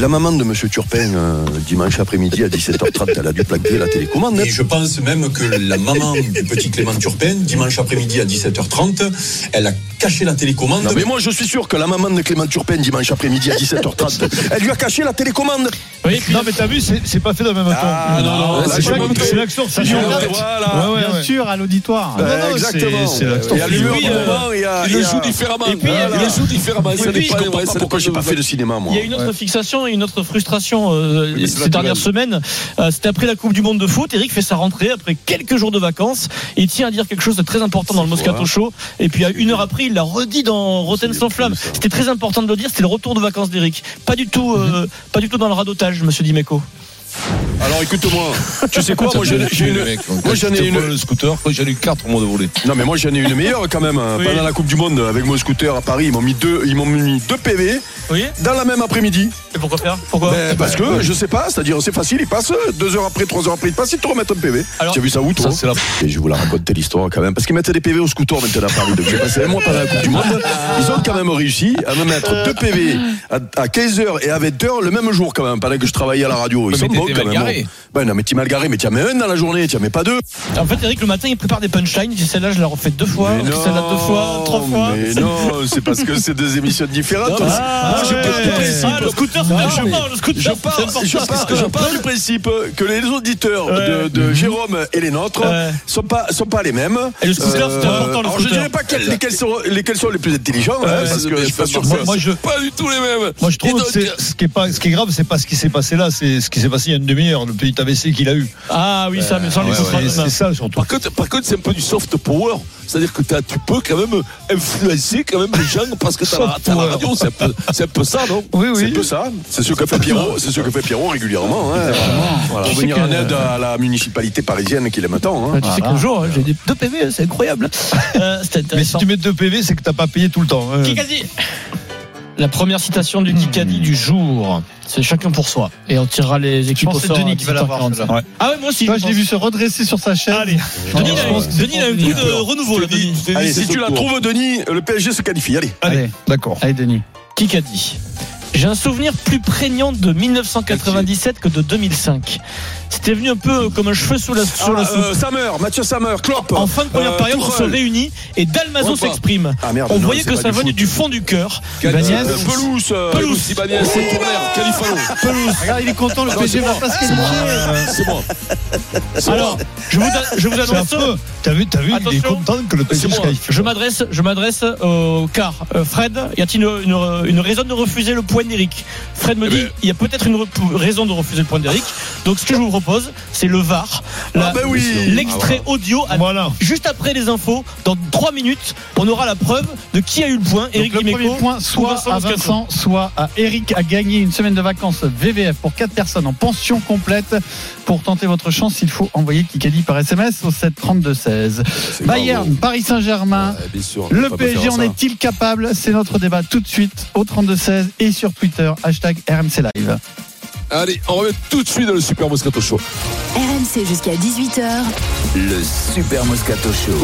[0.00, 3.88] La maman de Monsieur Turpin, euh, dimanche après-midi à 17h30, elle a dû plaquer la
[3.88, 4.40] télécommande.
[4.40, 9.10] Et je pense même que la maman du petit Clément Turpin, dimanche après-midi à 17h30,
[9.52, 9.72] elle a
[10.04, 10.84] caché la télécommande.
[10.84, 13.54] Non, mais moi, je suis sûr que la maman de Clément Turpin, dimanche après-midi à
[13.56, 15.70] 17h30, elle lui a caché la télécommande.
[16.04, 17.78] Oui, puis Non, mais t'as vu, c'est pas fait dans le même temps.
[17.82, 20.88] Ah, non, non, là, c'est l'action voilà.
[20.90, 22.16] Ouais, ouais, Bien sûr, à l'auditoire.
[22.18, 23.06] Non, non, exactement.
[23.06, 24.10] c'est- c'est l'action Il y a l'humour fusion.
[24.10, 25.66] du moment, il y a- Il il y le joue différemment.
[25.66, 26.90] Et puis, il y a- il le joue différemment.
[26.96, 28.92] Ça ça pourquoi j'ai pas- fait le cinéma, moi.
[28.92, 32.40] Il y a une autre fixation et une autre frustration euh, ces dernières semaines.
[32.78, 34.12] Euh, C'était après la Coupe du Monde de foot.
[34.14, 36.28] Eric fait sa rentrée après quelques jours de vacances.
[36.56, 38.72] Il tient à dire quelque chose de très important dans le Moscato Show.
[39.00, 41.54] Et puis à une heure après, il l'a redit dans Rotten sans flamme.
[41.54, 42.68] C'était très important de le dire.
[42.68, 43.84] C'était le retour de vacances d'Eric.
[44.04, 46.60] Pas du tout, euh, pas du tout dans le radotage, Monsieur Dimeco.
[47.64, 48.32] Alors écoute-moi,
[48.70, 49.76] tu sais quoi, moi j'ai j'ai une,
[50.24, 52.48] moi j'en ai une, le scooter, j'en ai eu 4 moi de voler.
[52.66, 53.96] non mais moi j'en ai une meilleure quand même.
[53.98, 54.16] hein.
[54.18, 54.26] Oui.
[54.26, 56.76] Pendant la Coupe du Monde avec mon scooter à Paris, ils m'ont mis deux, ils
[56.76, 58.24] m'ont mis deux PV Oui.
[58.40, 59.30] dans la même après-midi.
[59.54, 59.96] Et pourquoi faire?
[60.10, 60.32] Pourquoi?
[60.32, 63.46] Ben, parce que je sais pas, c'est-à-dire c'est facile, ils passent deux heures après, trois
[63.46, 64.64] heures après, ils passent, ils te remettent un PV.
[64.92, 65.50] Tu as vu ça où toi?
[65.50, 67.80] Ça, c'est la- Et je vous la raconter l'histoire quand même, parce qu'ils mettaient des
[67.80, 68.92] PV au scooter maintenant à Paris.
[68.94, 70.42] Donc j'ai passé un mois pendant la Coupe du Monde.
[70.80, 72.96] Ils ont quand même réussi à me mettre deux PV
[73.30, 76.24] à, à 15h et à 20h le même jour quand même, pendant que je travaillais
[76.24, 76.70] à la radio.
[76.70, 77.46] Ils sont t'étais quand mal même.
[77.46, 77.62] garé.
[77.66, 77.70] hein.
[77.94, 79.76] Ben non, mais tu mal garé, mais tu en mets un dans la journée, tu
[79.76, 80.18] en mets pas deux.
[80.58, 82.10] En fait, Eric, le matin, il prépare des punchlines.
[82.10, 83.30] Il dit celle-là, je la refais deux fois.
[83.38, 84.90] Celle-là, deux fois, trois fois.
[84.96, 85.30] Mais non,
[85.66, 87.40] c'est parce que c'est deux émissions différentes.
[87.40, 88.22] Ah, Moi, je ouais.
[88.22, 88.84] pars du principe.
[88.84, 91.00] Ah, le scooter, c'est Non, important, mais le scooter, Je pars, important.
[91.04, 95.42] je pars, je pars du principe que les auditeurs de, de Jérôme et les nôtres
[95.44, 95.70] Ouais.
[95.86, 96.96] sont pas sont pas les mêmes.
[96.96, 99.96] Euh, Et le scooter, c'est important, le alors je dirais pas quels- lesquels sont lesquels
[99.96, 102.58] sont les plus intelligents, hein, parce que je suis pas sûr que Moi, je, Pas
[102.60, 103.32] du tout les mêmes.
[103.40, 105.46] moi, je trouve que ce qui est pas, ce qui est grave, c'est pas ce
[105.46, 107.52] qui s'est passé là, c'est ce qui s'est passé il y a une demi-heure, le
[107.52, 108.48] petit AVC qu'il a eu.
[108.70, 110.08] Ah oui, ça, mais sans les Ouais, main.
[110.24, 110.76] c'est ça surtout.
[110.80, 112.54] Par contre, par contre, c'est un peu du soft power.
[112.86, 116.56] C'est-à-dire que tu peux quand même influencer quand même les gens parce que t'as la,
[116.62, 117.08] t'as la radio.
[117.16, 118.44] C'est un, peu- c'est un peu ça, non?
[118.52, 118.92] Oui, C'est un oui.
[118.92, 119.24] peu ça.
[119.48, 121.92] C'est ce que fait Pierrot, c'est ce que fait Pierrot régulièrement, hein,
[122.48, 125.52] pour venir que- en aide à la municipalité parisienne qu'il aime tant.
[125.54, 125.60] Hein.
[125.62, 127.70] Tu sais qu'un jour, hein, j'ai des deux PV, c'est incroyable.
[128.16, 130.46] Euh, C'était Mais si tu mets deux PV, c'est que t'as pas payé tout le
[130.46, 130.68] temps.
[130.72, 130.82] hein.
[132.36, 135.70] La première citation du Kikadi du jour, c'est chacun pour soi.
[135.88, 137.18] Et on tirera les Je équipes pense au que c'est sort.
[137.18, 137.88] Denis qui va l'avoir.
[137.90, 137.94] 18h45.
[137.96, 138.22] celle-là.
[138.40, 138.86] Ah ouais, moi aussi.
[138.86, 140.34] Toi, je je l'ai vu se redresser sur sa chaise.
[140.34, 140.56] Allez,
[140.94, 143.14] Denis, il je a- Denis, pour coup de renouveau, là, Denis.
[143.36, 145.56] Allez, si tu la trouves, Denis, le PSG se qualifie.
[145.56, 145.70] Allez.
[145.80, 146.58] Allez, D'accord.
[146.60, 147.02] allez, Denis.
[147.36, 147.98] Kikadi.
[148.52, 152.38] J'ai un souvenir plus prégnant de 1997 que de 2005.
[152.94, 154.96] C'était venu un peu comme un cheveu sous la, sur la Ah, soupe.
[154.98, 156.52] euh, Sammer, Mathieu Sammer, Klopp.
[156.52, 159.54] En fin de première euh, période, on se réunit et Dalmazo s'exprime.
[159.62, 161.60] Ah merde, On non, voyait c'est que ça venait du fond du cœur.
[161.82, 162.14] Ibanez.
[162.14, 164.08] Euh, Pelouse, euh, Pelouse, Ibanez, Tourner,
[164.54, 164.96] Califano.
[165.60, 166.80] Regarde, il est content, le PSG c'est va moi.
[166.80, 167.94] pas se.
[167.94, 168.22] C'est moi.
[169.18, 169.66] C'est Alors, moi.
[169.90, 170.04] je vous,
[170.38, 171.18] je vous C'est annonce.
[171.42, 173.52] T'as vu, t'as vu, il est content que le PSG C'est.
[173.52, 175.52] Je m'adresse, je m'adresse au car.
[175.84, 178.84] Fred, y a-t-il une, une- une raison de refuser le point d'Eric
[179.14, 179.70] Fred me Eh dit, ben.
[179.82, 180.38] il y a peut-être une
[180.74, 181.82] raison de refuser le point d'Eric.
[182.24, 182.83] Donc ce que je vous propose,
[183.32, 184.02] c'est le VAR.
[184.34, 184.82] La- Ah ben oui.
[185.08, 186.04] L'extrait audio.
[186.08, 186.50] à- Voilà.
[186.60, 190.34] Juste après les infos, dans 3 minutes, on aura la preuve de qui a eu
[190.38, 190.64] le point.
[190.64, 192.18] Donc, Eric le Dimeco premier point, soit à.
[192.18, 196.32] Vincent, soit à Eric, a gagné une semaine de vacances VVF pour 4 personnes en
[196.32, 197.36] pension complète.
[197.86, 201.62] Pour tenter votre chance, il faut envoyer Kikadi par SMS au 7 32 16.
[201.92, 202.54] C'est Bayern.
[202.56, 203.54] Paris Saint-Germain.
[203.74, 205.70] Ouais, Le PSG en est-il capable?
[205.74, 209.98] C'est notre débat tout de suite au 32 16 et sur Twitter hashtag RMC Live.
[210.74, 212.80] Allez, on remet tout de suite dans le Super Moscato Show.
[213.36, 214.82] RMC jusqu'à 18h.
[215.36, 215.62] Le
[215.94, 216.98] Super Moscato Show.